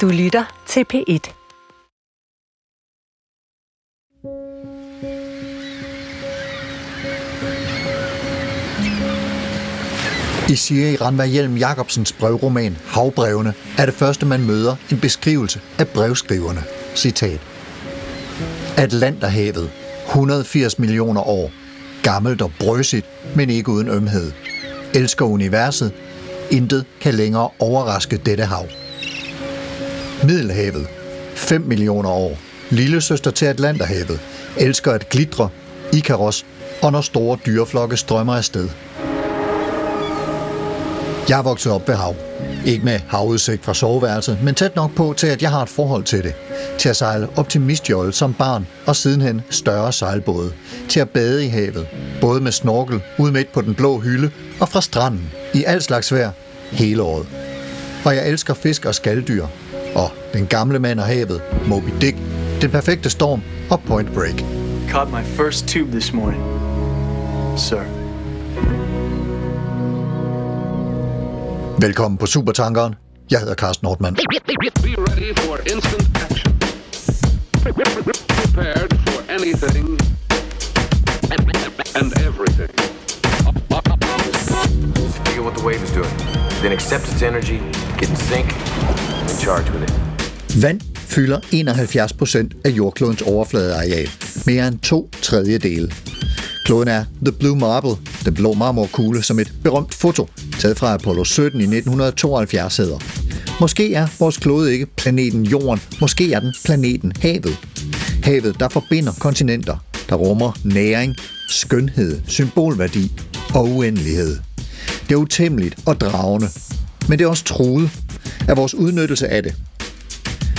[0.00, 1.30] Du lytter til P1.
[10.50, 15.88] I Siri Randvær Hjelm Jacobsens brevroman Havbrevene er det første, man møder en beskrivelse af
[15.88, 16.62] brevskriverne.
[16.96, 17.40] Citat.
[18.76, 19.70] Atlanterhavet,
[20.06, 21.50] 180 millioner år,
[22.02, 24.32] gammelt og brøsigt, men ikke uden ømhed.
[24.94, 25.92] Elsker universet,
[26.50, 28.66] intet kan længere overraske dette hav.
[30.26, 30.86] Middelhavet,
[31.34, 32.38] 5 millioner år,
[32.70, 34.20] lillesøster til Atlanterhavet,
[34.56, 35.48] elsker at glitre,
[35.92, 36.46] Ikaros,
[36.82, 38.68] og når store dyreflokke strømmer afsted.
[41.28, 42.14] Jeg er vokset op ved hav.
[42.66, 46.04] Ikke med havudsigt fra soveværelset, men tæt nok på til, at jeg har et forhold
[46.04, 46.34] til det.
[46.78, 50.52] Til at sejle optimistjolle som barn, og sidenhen større sejlbåde.
[50.88, 51.86] Til at bade i havet,
[52.20, 56.12] både med snorkel ude midt på den blå hylde, og fra stranden, i al slags
[56.12, 56.30] vejr,
[56.70, 57.26] hele året.
[58.04, 59.46] Og jeg elsker fisk og skalddyr,
[59.94, 62.16] og den gamle mand og havet, Moby Dick,
[62.60, 64.44] den perfekte storm og Point Break.
[64.90, 66.42] Caught my first tube this morning,
[67.56, 67.84] sir.
[71.78, 72.94] Velkommen på Supertankeren.
[73.30, 74.14] Jeg hedder Carsten Nordmann.
[74.14, 76.58] Be ready for instant action.
[77.62, 79.98] Prepared for anything
[81.96, 82.70] and everything.
[85.24, 86.43] Figure what the wave is doing.
[86.64, 87.58] Then accept its energy,
[87.98, 88.46] get in sync,
[89.20, 89.92] and charge with it.
[90.62, 94.08] Vand fylder 71 procent af jordklodens overfladeareal.
[94.46, 95.92] Mere end to tredjedele.
[96.64, 101.24] Kloden er The Blue Marble, den blå marmorkugle, som et berømt foto, taget fra Apollo
[101.24, 102.98] 17 i 1972 hedder.
[103.60, 107.58] Måske er vores klode ikke planeten Jorden, måske er den planeten havet.
[108.22, 109.76] Havet, der forbinder kontinenter,
[110.08, 111.16] der rummer næring,
[111.48, 113.12] skønhed, symbolværdi
[113.54, 114.53] og uendelighed.
[115.08, 116.48] Det er utæmmeligt og dragende,
[117.08, 117.90] men det er også truet
[118.48, 119.54] af vores udnyttelse af det.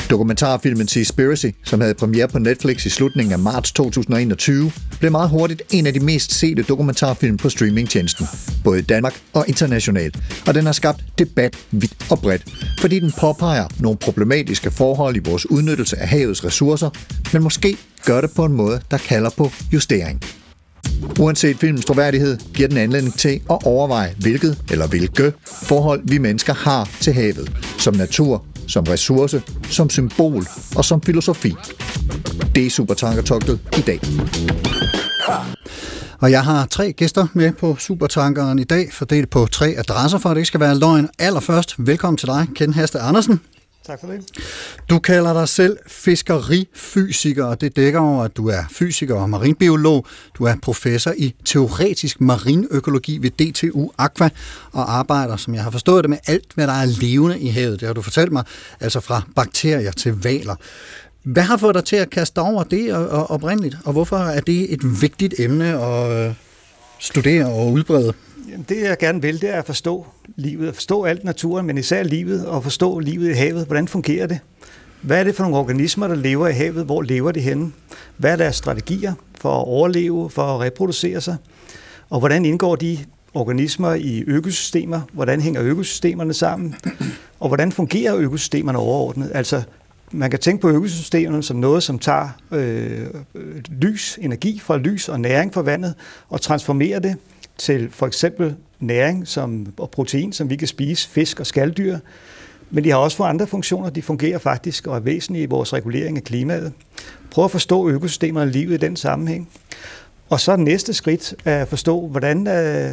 [0.10, 5.62] Dokumentarfilmen Seaspiracy, som havde premiere på Netflix i slutningen af marts 2021, blev meget hurtigt
[5.72, 8.28] en af de mest sete dokumentarfilm på streamingtjenesten,
[8.64, 10.18] både i Danmark og internationalt,
[10.48, 12.44] og den har skabt debat vidt og bredt,
[12.80, 16.90] fordi den påpeger nogle problematiske forhold i vores udnyttelse af havets ressourcer,
[17.34, 20.22] men måske gør det på en måde, der kalder på justering.
[21.20, 26.54] Uanset filmens troværdighed, giver den anledning til at overveje, hvilket eller hvilke forhold vi mennesker
[26.54, 30.46] har til havet, som natur, som ressource, som symbol
[30.76, 31.56] og som filosofi.
[32.56, 34.00] Det er Supertankertogtet i dag.
[36.20, 40.30] Og jeg har tre gæster med på Supertankeren i dag, fordelt på tre adresser, for
[40.30, 41.10] at det ikke skal være løgn.
[41.20, 43.42] Allerførst, velkommen til dig, Ken Haste Andersen.
[43.86, 44.22] Tak for det.
[44.90, 50.08] Du kalder dig selv fiskerifysiker, og det dækker over, at du er fysiker og marinbiolog.
[50.38, 54.30] Du er professor i teoretisk marinøkologi ved DTU Aqua,
[54.72, 57.80] og arbejder, som jeg har forstået det, med alt, hvad der er levende i havet.
[57.80, 58.44] Det har du fortalt mig,
[58.80, 60.56] altså fra bakterier til valer.
[61.24, 65.02] Hvad har fået dig til at kaste over det oprindeligt, og hvorfor er det et
[65.02, 66.34] vigtigt emne at øh,
[67.00, 68.14] studere og udbrede?
[68.50, 71.78] Jamen, det jeg gerne vil, det er at forstå livet, at forstå alt naturen, men
[71.78, 73.66] især livet, og forstå livet i havet.
[73.66, 74.40] Hvordan fungerer det?
[75.02, 76.86] Hvad er det for nogle organismer, der lever i havet?
[76.86, 77.72] Hvor lever de henne?
[78.18, 81.36] Hvad er deres strategier for at overleve, for at reproducere sig?
[82.10, 82.98] Og hvordan indgår de
[83.34, 85.02] organismer i økosystemer?
[85.14, 86.76] Hvordan hænger økosystemerne sammen?
[87.40, 89.32] Og hvordan fungerer økosystemerne overordnet?
[89.34, 89.62] Altså,
[90.12, 95.10] man kan tænke på økosystemerne som noget, som tager øh, øh lys, energi fra lys
[95.10, 95.94] og næring fra vandet,
[96.30, 97.16] og transformerer det
[97.58, 101.98] til for eksempel næring som, og protein, som vi kan spise, fisk og skalddyr.
[102.72, 103.90] Men de har også for andre funktioner.
[103.90, 106.74] De fungerer faktisk og er væsentlige i vores regulering af klimaet.
[107.32, 109.50] Prøv at forstå økosystemerne og livet i den sammenhæng.
[110.30, 112.92] Og så næste skridt er at forstå, hvordan, øh,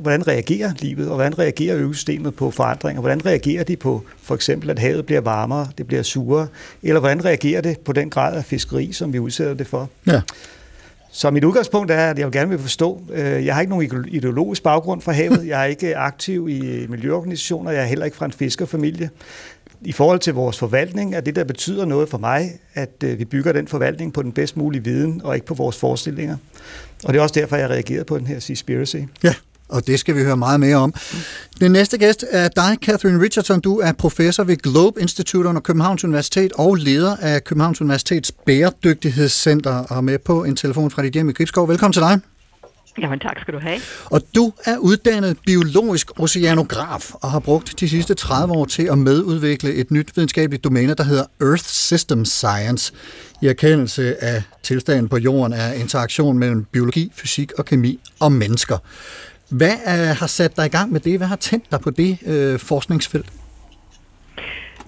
[0.00, 3.00] hvordan reagerer livet, og hvordan reagerer økosystemet på forandringer.
[3.00, 6.46] Hvordan reagerer de på for eksempel, at havet bliver varmere, det bliver surere,
[6.82, 9.88] eller hvordan reagerer det på den grad af fiskeri, som vi udsætter det for.
[10.06, 10.20] Ja.
[11.18, 14.04] Så mit udgangspunkt er, at jeg vil gerne vil forstå, øh, jeg har ikke nogen
[14.08, 18.24] ideologisk baggrund fra havet, jeg er ikke aktiv i miljøorganisationer, jeg er heller ikke fra
[18.24, 19.10] en fiskerfamilie.
[19.80, 23.24] I forhold til vores forvaltning er det, der betyder noget for mig, at øh, vi
[23.24, 26.36] bygger den forvaltning på den bedst mulige viden, og ikke på vores forestillinger.
[27.04, 28.96] Og det er også derfor, jeg reagerede på den her Seaspiracy.
[29.24, 29.34] Ja,
[29.68, 30.94] og det skal vi høre meget mere om.
[31.60, 33.60] Den næste gæst er dig, Catherine Richardson.
[33.60, 39.74] Du er professor ved Globe Institute under Københavns Universitet og leder af Københavns Universitets Bæredygtighedscenter
[39.74, 41.68] og med på en telefon fra dit hjem i Gribskov.
[41.68, 42.20] Velkommen til dig.
[43.02, 43.80] Jamen tak skal du have.
[44.04, 48.98] Og du er uddannet biologisk oceanograf og har brugt de sidste 30 år til at
[48.98, 52.92] medudvikle et nyt videnskabeligt domæne, der hedder Earth System Science,
[53.42, 58.78] i erkendelse af tilstanden på jorden af interaktion mellem biologi, fysik og kemi og mennesker.
[59.48, 61.18] Hvad øh, har sat dig i gang med det?
[61.18, 63.32] Hvad har tændt dig på det øh, forskningsfelt?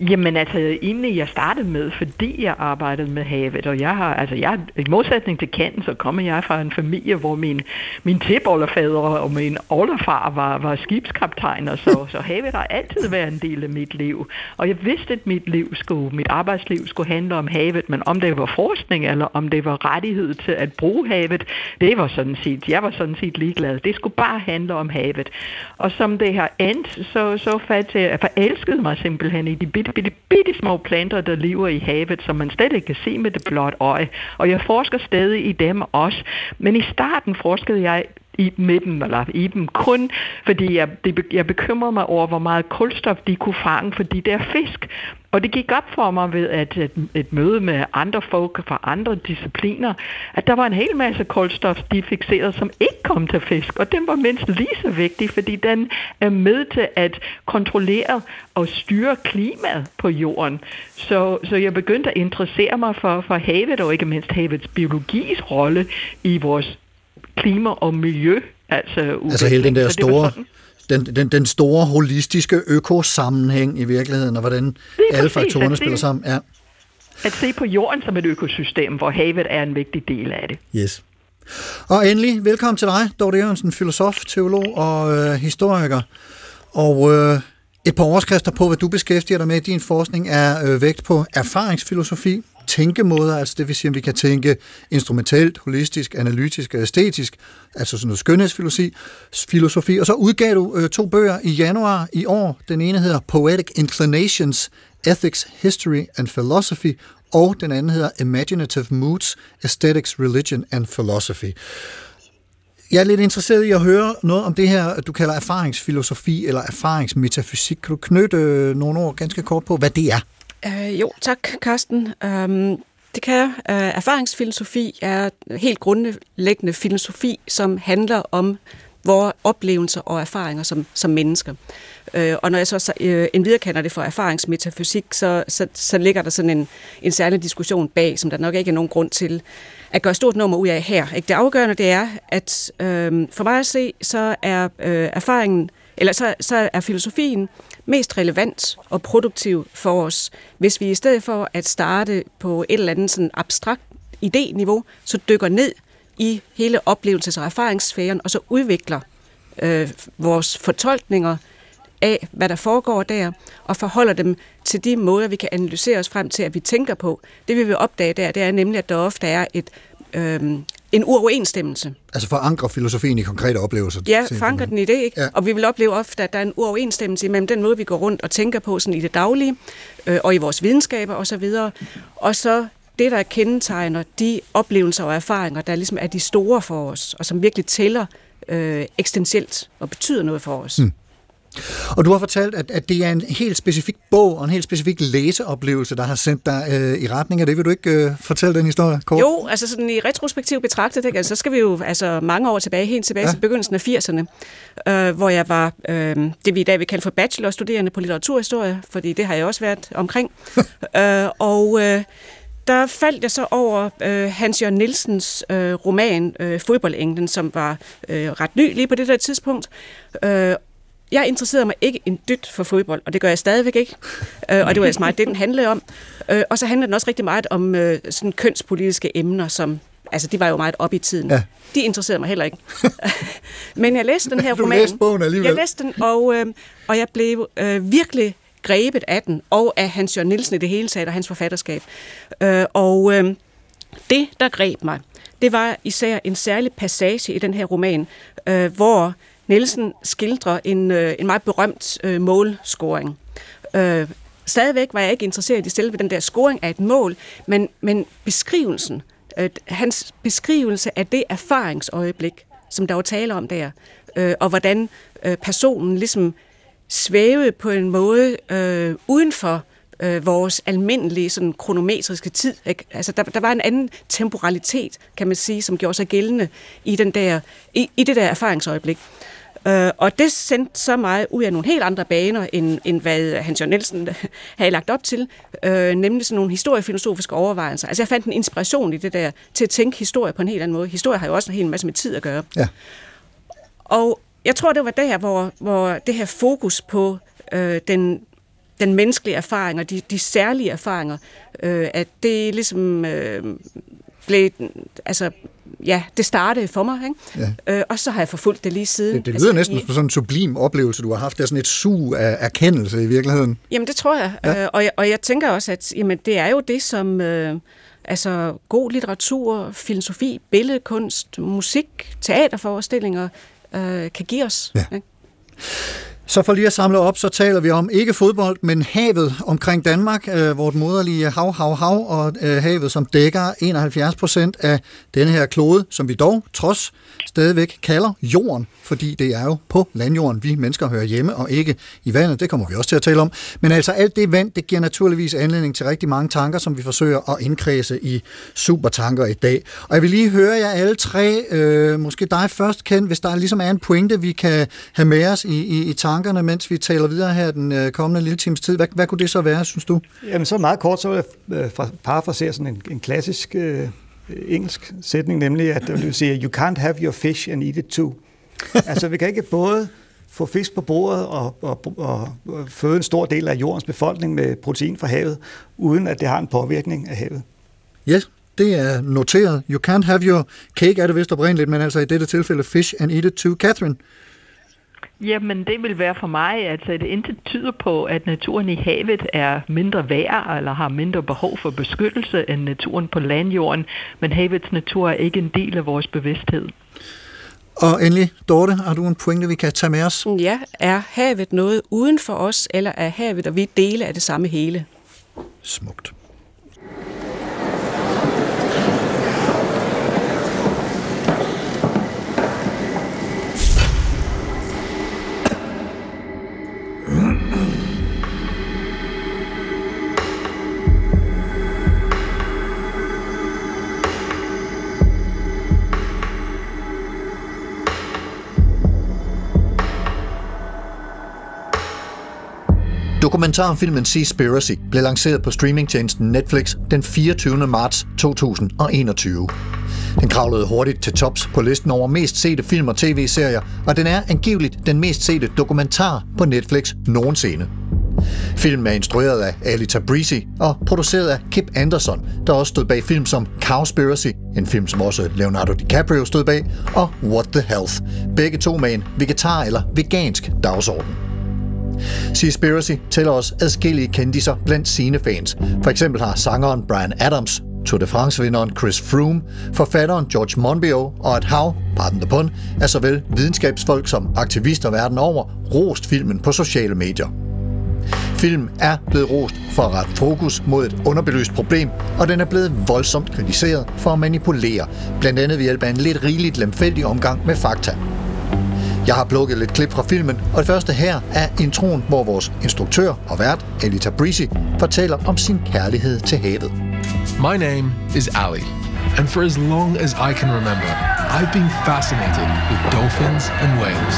[0.00, 4.34] Jamen altså, egentlig jeg startede med, fordi jeg arbejdede med havet, og jeg har, altså
[4.34, 7.60] jeg, i modsætning til Kanten, så kommer jeg fra en familie, hvor min,
[8.02, 13.38] min tipolderfader og min olderfar var, var skibskaptajner, så, så havet har altid været en
[13.38, 14.30] del af mit liv.
[14.56, 18.20] Og jeg vidste, at mit liv skulle, mit arbejdsliv skulle handle om havet, men om
[18.20, 21.44] det var forskning, eller om det var rettighed til at bruge havet,
[21.80, 23.80] det var sådan set, jeg var sådan set ligeglad.
[23.80, 25.30] Det skulle bare handle om havet.
[25.78, 29.54] Og som det har endt, så, så fandt jeg, øh, jeg forelskede mig simpelthen i
[29.54, 32.96] de bitte, bitte, bitte små planter, der lever i havet, som man slet ikke kan
[33.04, 34.08] se med det blotte øje.
[34.38, 36.24] Og jeg forsker stadig i dem også.
[36.58, 38.04] Men i starten forskede jeg
[38.40, 40.10] i midten, eller i dem, kun
[40.46, 44.20] fordi jeg, det, jeg bekymrede mig over, hvor meget kulstof de kunne fange for de
[44.20, 44.88] der fisk.
[45.32, 48.80] Og det gik op for mig ved at et, et møde med andre folk fra
[48.82, 49.94] andre discipliner,
[50.34, 53.78] at der var en hel masse kulstof, de fixerede, som ikke kom til fisk.
[53.78, 55.90] Og den var mindst lige så vigtig, fordi den
[56.20, 58.20] er med til at kontrollere
[58.54, 60.60] og styre klimaet på jorden.
[60.90, 65.50] Så, så jeg begyndte at interessere mig for, for havet, og ikke mindst havets biologis
[65.50, 65.86] rolle
[66.24, 66.78] i vores
[67.36, 68.40] klima og miljø.
[68.68, 70.32] Altså, altså hele den der store,
[70.90, 74.76] den, den, den store holistiske økosammenhæng i virkeligheden, og hvordan
[75.12, 76.24] alle faktorerne spiller sammen.
[76.26, 76.38] Ja.
[77.24, 80.58] At se på jorden som et økosystem, hvor havet er en vigtig del af det.
[80.76, 81.02] Yes.
[81.88, 86.00] Og endelig, velkommen til dig, Dorte Jørgensen, filosof, teolog og øh, historiker.
[86.72, 87.40] Og øh,
[87.84, 89.60] et par overskrifter på, hvad du beskæftiger dig med.
[89.60, 94.14] Din forskning er øh, vægt på erfaringsfilosofi, tænkemåder, altså det vil sige, at vi kan
[94.14, 94.56] tænke
[94.90, 97.36] instrumentelt, holistisk, analytisk og æstetisk,
[97.74, 98.94] altså sådan noget skønhedsfilosofi,
[99.48, 99.98] filosofi.
[99.98, 102.60] og så udgav du øh, to bøger i januar i år.
[102.68, 104.70] Den ene hedder Poetic Inclinations,
[105.06, 106.98] Ethics, History and Philosophy,
[107.32, 111.52] og den anden hedder Imaginative Moods, Aesthetics, Religion and Philosophy.
[112.90, 116.62] Jeg er lidt interesseret i at høre noget om det her, du kalder erfaringsfilosofi eller
[116.62, 117.78] erfaringsmetafysik.
[117.82, 120.20] Kan du knytte øh, nogle ord ganske kort på, hvad det er?
[120.66, 122.14] Øh, jo, tak, Karsten.
[122.24, 122.82] Øhm,
[123.14, 128.58] det kan uh, Erfaringsfilosofi er helt grundlæggende filosofi, som handler om
[129.04, 131.54] vores oplevelser og erfaringer som, som mennesker.
[132.14, 136.22] Øh, og når jeg så øh, endvidere kalder det for erfaringsmetafysik, så, så, så ligger
[136.22, 136.68] der sådan en,
[137.02, 139.42] en særlig diskussion bag, som der nok ikke er nogen grund til
[139.92, 141.06] at gøre stort nummer ud af her.
[141.16, 141.28] Ikke?
[141.28, 146.12] Det afgørende det er, at øh, for mig at se, så er øh, erfaringen, eller
[146.12, 147.48] så, så er filosofien
[147.86, 152.80] mest relevant og produktiv for os, hvis vi i stedet for at starte på et
[152.80, 153.82] eller andet sådan abstrakt
[154.24, 155.72] idéniveau, så dykker ned
[156.18, 159.00] i hele oplevelses- og erfaringssfæren, og så udvikler
[159.62, 161.36] øh, vores fortolkninger
[162.00, 163.32] af, hvad der foregår der,
[163.64, 166.94] og forholder dem til de måder, vi kan analysere os frem til, at vi tænker
[166.94, 167.20] på.
[167.48, 169.70] Det vi vil opdage der, det er nemlig, at der ofte er et
[170.12, 170.58] øh,
[170.92, 171.94] en uoverensstemmelse.
[172.14, 174.00] Altså forankre filosofien i konkrete oplevelser?
[174.08, 175.20] Ja, forankre den i det, ikke?
[175.20, 175.28] Ja.
[175.34, 177.96] Og vi vil opleve ofte, at der er en uoverensstemmelse mellem den måde, vi går
[177.96, 179.56] rundt og tænker på sådan i det daglige,
[180.06, 181.52] øh, og i vores videnskaber osv.,
[182.16, 182.66] og så
[182.98, 187.26] det, der kendetegner de oplevelser og erfaringer, der ligesom er de store for os, og
[187.26, 188.06] som virkelig tæller
[188.48, 190.76] øh, eksistentielt og betyder noget for os.
[190.76, 190.92] Hmm.
[191.96, 194.64] Og du har fortalt, at, at det er en helt specifik bog og en helt
[194.64, 197.56] specifik læseoplevelse, der har sendt dig øh, i retning af det.
[197.56, 199.20] Vil du ikke øh, fortælle den historie kort?
[199.20, 201.16] Jo, altså sådan i retrospektiv betragtet, ikke?
[201.16, 203.32] Altså, så skal vi jo altså mange år tilbage, helt tilbage ja.
[203.32, 204.24] til begyndelsen af 80'erne,
[204.92, 208.82] øh, hvor jeg var øh, det, vi i dag vil kalde for bachelorstuderende på litteraturhistorie,
[208.90, 210.30] fordi det har jeg også været omkring.
[210.96, 212.02] øh, og øh,
[212.66, 217.76] der faldt jeg så over øh, Hans Jørgen Nielsens øh, roman øh, Fodboldenglen, som var
[218.08, 219.68] øh, ret ny lige på det der tidspunkt.
[220.24, 220.54] Øh,
[221.12, 223.94] jeg interesserede mig ikke en dyt for fodbold, og det gør jeg stadigvæk ikke.
[224.50, 225.82] Øh, og det var altså meget det, den handlede om.
[226.28, 229.80] Øh, og så handlede den også rigtig meget om øh, sådan kønspolitiske emner, som
[230.12, 231.30] altså de var jo meget op i tiden.
[231.30, 231.42] Ja.
[231.74, 232.56] De interesserede mig heller ikke.
[233.74, 234.78] Men jeg læste den her du roman.
[234.78, 235.46] læste bogen alligevel.
[235.46, 236.46] Jeg læste den, og, øh,
[236.86, 240.68] og jeg blev øh, virkelig grebet af den, og af Hans Jørgen Nielsen i det
[240.68, 241.82] hele taget, og hans forfatterskab.
[242.42, 243.34] Øh, og øh,
[244.10, 245.00] det, der greb mig,
[245.42, 248.06] det var især en særlig passage i den her roman,
[248.46, 249.14] øh, hvor
[249.50, 253.18] Nielsen skildrer en, øh, en meget berømt øh, målscoring.
[253.74, 254.08] Øh,
[254.46, 257.16] stadigvæk var jeg ikke interesseret i selve den der scoring af et mål,
[257.46, 259.02] men, men beskrivelsen,
[259.38, 263.70] øh, hans beskrivelse af det erfaringsøjeblik, som der var tale om der,
[264.16, 264.88] øh, og hvordan
[265.24, 266.34] øh, personen ligesom
[266.88, 269.64] svævede på en måde øh, uden for
[270.00, 272.54] øh, vores almindelige sådan, kronometriske tid.
[272.66, 272.84] Ikke?
[272.90, 276.48] Altså, der, der var en anden temporalitet, kan man sige, som gjorde sig gældende
[276.84, 277.40] i, den der,
[277.74, 278.98] i, i det der erfaringsøjeblik.
[278.98, 279.30] Øh,
[279.96, 283.60] og det sendte så meget ud af nogle helt andre baner, end, end hvad Hans
[283.60, 284.08] Jørgen Nielsen
[284.58, 285.28] havde lagt op til,
[285.64, 287.88] øh, nemlig sådan nogle historiefilosofiske overvejelser.
[287.88, 290.62] Altså jeg fandt en inspiration i det der, til at tænke historie på en helt
[290.62, 290.88] anden måde.
[290.88, 292.42] Historie har jo også en hel masse med tid at gøre.
[292.56, 292.68] Ja.
[293.84, 297.18] Og jeg tror, det var der, hvor, hvor det her fokus på
[297.52, 298.20] øh, den
[298.80, 301.18] den menneskelige erfaring og de, de særlige erfaringer,
[301.62, 303.56] øh, at det ligesom øh,
[304.26, 304.50] blev,
[305.04, 305.30] altså,
[305.86, 307.54] ja, det startede for mig, ikke?
[307.66, 307.78] Ja.
[307.78, 309.16] Øh, og så har jeg forfulgt det lige siden.
[309.16, 311.36] Det, det lyder altså, næsten i, som sådan en sublim oplevelse, du har haft.
[311.36, 313.58] Det er sådan et sug af erkendelse i virkeligheden.
[313.70, 314.32] Jamen, det tror jeg.
[314.44, 314.62] Ja.
[314.62, 317.20] Øh, og, jeg og jeg tænker også, at jamen, det er jo det, som...
[317.20, 317.56] Øh,
[318.04, 323.28] altså god litteratur, filosofi, billedkunst, musik, teaterforestillinger
[323.74, 324.72] øh, kan give os.
[324.74, 324.84] Ja.
[324.92, 325.06] Ikke?
[326.30, 329.84] Så for lige at samle op, så taler vi om ikke fodbold, men havet omkring
[329.84, 334.80] Danmark, øh, vort moderlige hav, hav, hav, og øh, havet, som dækker 71 procent af
[335.14, 336.92] denne her klode, som vi dog trods
[337.26, 341.76] stadigvæk kalder jorden, fordi det er jo på landjorden, vi mennesker hører hjemme, og ikke
[342.04, 342.40] i vandet.
[342.40, 343.32] Det kommer vi også til at tale om.
[343.60, 346.82] Men altså alt det vand, det giver naturligvis anledning til rigtig mange tanker, som vi
[346.82, 348.22] forsøger at indkredse i
[348.54, 349.62] supertanker i dag.
[349.88, 353.36] Og jeg vil lige høre jer alle tre, øh, måske dig først, Ken, hvis der
[353.36, 356.78] ligesom er en pointe, vi kan have med os i, i, i tankerne, mens vi
[356.78, 358.76] taler videre her den øh, kommende lille times tid.
[358.76, 360.00] Hvad, hvad kunne det så være, synes du?
[360.26, 361.70] Jamen så meget kort, så vil jeg øh,
[362.04, 363.88] parafrasere sådan en, en klassisk øh,
[364.48, 367.86] engelsk sætning, nemlig at det vil sige, you can't have your fish and eat it
[367.86, 368.14] too.
[368.86, 369.88] altså vi kan ikke både
[370.30, 374.34] få fisk på bordet og, og, og, og føde en stor del af jordens befolkning
[374.34, 375.38] med protein fra havet,
[375.78, 377.42] uden at det har en påvirkning af havet.
[378.08, 379.62] Yes, det er noteret.
[379.70, 382.94] You can't have your cake, er det vist oprindeligt, men altså i dette tilfælde fish
[382.98, 383.54] and eat it too.
[383.54, 383.94] Catherine?
[385.20, 389.26] Jamen, det vil være for mig, altså det intet tyder på, at naturen i havet
[389.32, 393.86] er mindre værd eller har mindre behov for beskyttelse end naturen på landjorden,
[394.20, 396.68] men havets natur er ikke en del af vores bevidsthed.
[397.76, 400.26] Og endelig, Dorte, har du en pointe, vi kan tage med os?
[400.38, 404.22] Ja, er havet noget uden for os, eller er havet og vi dele af det
[404.22, 404.86] samme hele?
[405.62, 406.12] Smukt.
[433.30, 437.66] Dokumentarfilmen Seaspiracy blev lanceret på streamingtjenesten Netflix den 24.
[437.66, 439.48] marts 2021.
[440.20, 444.06] Den kravlede hurtigt til tops på listen over mest sete film og tv-serier, og den
[444.06, 447.68] er angiveligt den mest sete dokumentar på Netflix nogensinde.
[448.56, 453.04] Filmen er instrueret af Ali Tabrizi og produceret af Kip Anderson, der også stod bag
[453.04, 457.94] film som Cowspiracy, en film som også Leonardo DiCaprio stod bag, og What the Health,
[458.36, 461.29] begge to med en vegetar- eller vegansk dagsorden.
[462.34, 465.56] Seaspiracy tæller os adskillige kendiser blandt sine fans.
[465.82, 469.40] For eksempel har sangeren Brian Adams, Tour de France-vinderen Chris Froome,
[469.74, 475.18] forfatteren George Monbiot og et hav, pardon the pun, af såvel videnskabsfolk som aktivister verden
[475.18, 477.26] over, rost filmen på sociale medier.
[478.36, 481.88] Filmen er blevet rost for at rette fokus mod et underbelyst problem,
[482.18, 484.86] og den er blevet voldsomt kritiseret for at manipulere,
[485.20, 487.96] blandt andet ved hjælp af en lidt rigeligt lemfældig omgang med fakta.
[489.06, 492.52] Jeg har plukket lidt klip fra filmen, og det første her er introen, hvor vores
[492.62, 493.66] instruktør og vært,
[494.18, 496.72] Brisi, fortæller om sin kærlighed til havet.
[497.38, 498.62] My name is Ali,
[499.18, 500.90] and for as long as I can remember,
[501.36, 504.16] I've been fascinated with dolphins and whales.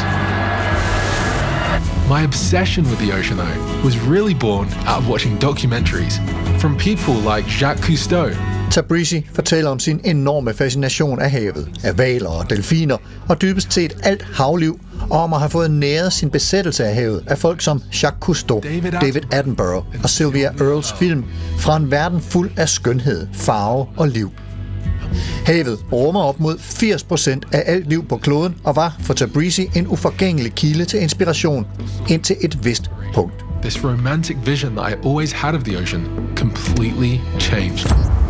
[2.09, 6.15] My obsession with the ocean, though, was really born out of watching documentaries
[6.61, 8.29] from people like Jacques Cousteau
[8.73, 12.97] Tabrizi fortæller om sin enorme fascination af havet, af valer og delfiner,
[13.29, 17.25] og dybest set alt havliv, og om at have fået næret sin besættelse af havet
[17.27, 18.61] af folk som Jacques Cousteau,
[19.01, 21.25] David Attenborough og Sylvia Earles film
[21.59, 24.31] fra en verden fuld af skønhed, farve og liv.
[25.47, 29.87] Havet rummer op mod 80% af alt liv på kloden og var for Tabrizi en
[29.87, 31.67] uforgængelig kilde til inspiration
[32.09, 33.45] indtil et vist punkt.
[33.63, 38.22] This romantic vision that I always had of the ocean completely changed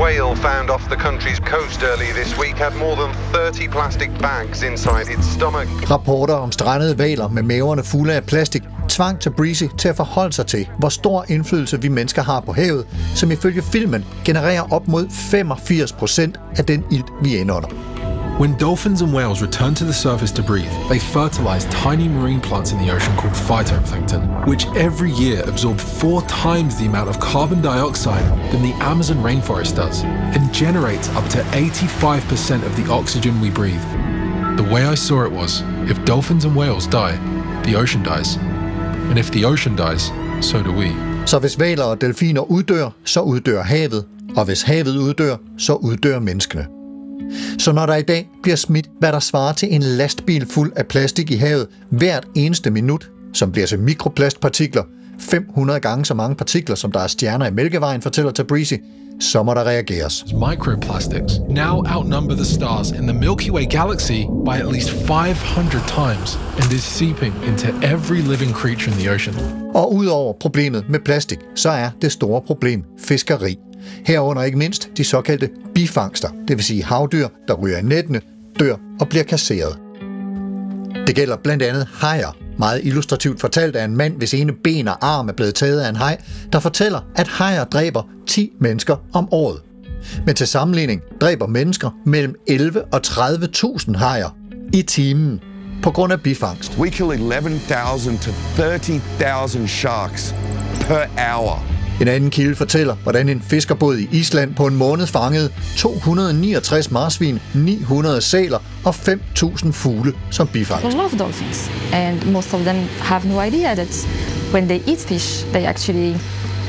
[0.00, 4.62] whale found off the country's coast early this week had more than 30 plastic bags
[4.62, 5.68] inside its stomach.
[5.90, 10.46] Rapporter om strandede valer med maverne fulde af plastik tvang Tabrizi til at forholde sig
[10.46, 15.08] til, hvor stor indflydelse vi mennesker har på havet, som ifølge filmen genererer op mod
[15.10, 17.99] 85 procent af den ilt, vi indånder.
[18.40, 22.72] When dolphins and whales return to the surface to breathe, they fertilize tiny marine plants
[22.72, 27.60] in the ocean called phytoplankton, which every year absorb four times the amount of carbon
[27.60, 33.50] dioxide than the Amazon rainforest does, and generates up to 85% of the oxygen we
[33.50, 33.84] breathe.
[34.56, 37.16] The way I saw it was if dolphins and whales die,
[37.64, 38.36] the ocean dies.
[39.10, 40.88] And if the ocean dies, so do we.
[41.26, 44.04] Så hvis valer og delfiner uddør, så uddør havet,
[44.36, 46.79] og hvis havet uddør, så uddør menneskene.
[47.58, 50.86] Så når der i dag bliver smidt, hvad der svarer til en lastbil fuld af
[50.86, 54.82] plastik i havet hvert eneste minut, som bliver til mikroplastpartikler,
[55.18, 58.76] 500 gange så mange partikler, som der er stjerner i Mælkevejen, fortæller Tabrizi,
[59.20, 60.24] så må der reageres.
[60.32, 66.38] Microplastics now outnumber the stars in the Milky Way galaxy by at least 500 times
[66.56, 69.36] and is seeping into every living creature in the ocean.
[69.74, 73.56] Og udover problemet med plastik, så er det store problem fiskeri.
[74.06, 78.20] Herunder ikke mindst de såkaldte bifangster, det vil sige havdyr, der ryger i nettene,
[78.58, 79.78] dør og bliver kasseret.
[81.06, 84.96] Det gælder blandt andet hajer, meget illustrativt fortalt af en mand, hvis ene ben og
[85.00, 86.20] arm er blevet taget af en haj,
[86.52, 89.60] der fortæller, at hajer dræber 10 mennesker om året.
[90.26, 94.36] Men til sammenligning dræber mennesker mellem 11 og 30.000 hajer
[94.72, 95.40] i timen
[95.82, 96.78] på grund af bifangst.
[96.78, 100.34] We kill 11,000 to 30,000 sharks
[100.80, 101.79] per hour.
[102.00, 107.38] En anden kilde fortæller, hvordan en fiskerbåd i Island på en måned fangede 269 marsvin,
[107.54, 110.82] 900 sæler og 5.000 fugle som bifangst.
[110.82, 114.08] People love dolphins, and most of them have no idea that
[114.52, 116.14] when they eat fish, they actually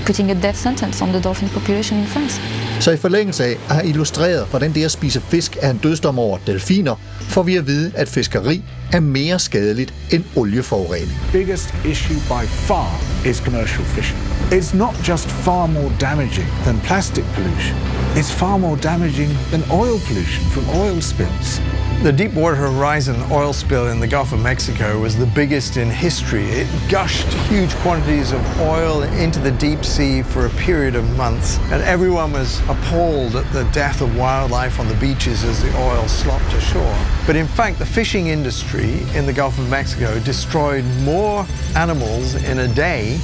[0.06, 2.42] putting a death sentence on the dolphin population in France.
[2.80, 6.20] Så i forlængelse af at have illustreret, hvordan det at spise fisk er en dødsdom
[6.20, 11.20] over delfiner, får vi at vide, at fiskeri er mere skadeligt end olieforurening.
[11.32, 14.41] biggest issue by far is commercial fishing.
[14.52, 17.74] It's not just far more damaging than plastic pollution,
[18.18, 21.62] it's far more damaging than oil pollution from oil spills.
[22.04, 26.44] The Deepwater Horizon oil spill in the Gulf of Mexico was the biggest in history.
[26.44, 31.58] It gushed huge quantities of oil into the deep sea for a period of months,
[31.72, 36.06] and everyone was appalled at the death of wildlife on the beaches as the oil
[36.10, 36.98] slopped ashore.
[37.26, 42.60] But in fact, the fishing industry in the Gulf of Mexico destroyed more animals in
[42.60, 43.18] a day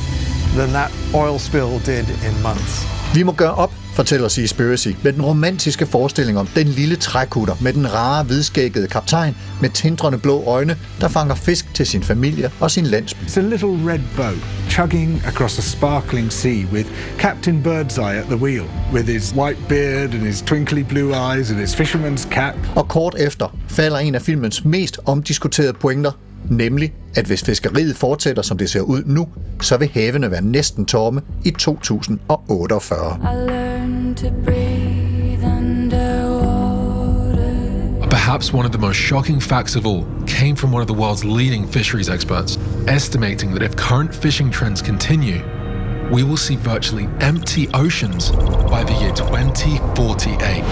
[0.58, 2.98] than that oil spill did in months.
[3.14, 7.74] Vi må gøre op, fortæller Seaspiracy, med den romantiske forestilling om den lille trækutter med
[7.74, 12.72] den rare, hvidskækkede kaptajn med tindrende blå øjne, der fanger fisk til sin familie og
[12.72, 13.24] sin landsby.
[13.24, 18.38] It's a little red boat chugging across a sparkling sea with Captain Birdseye at the
[18.38, 22.56] wheel, with his white beard and his twinkly blue eyes and his fisherman's cap.
[22.76, 26.12] Og kort efter falder en af filmens mest omdiskuterede pointer,
[26.50, 29.28] nemlig at hvis fiskeriet fortsætter, som det ser ud nu,
[29.62, 33.20] så vil havene være næsten tomme i 2048.
[33.22, 36.58] I learned to breathe underwater.
[38.10, 41.24] Perhaps one of the most shocking facts of all came from one of the world's
[41.24, 45.42] leading fisheries experts, estimating that if current fishing trends continue,
[46.12, 48.32] we will see virtually empty oceans
[48.72, 50.64] by the year 2048.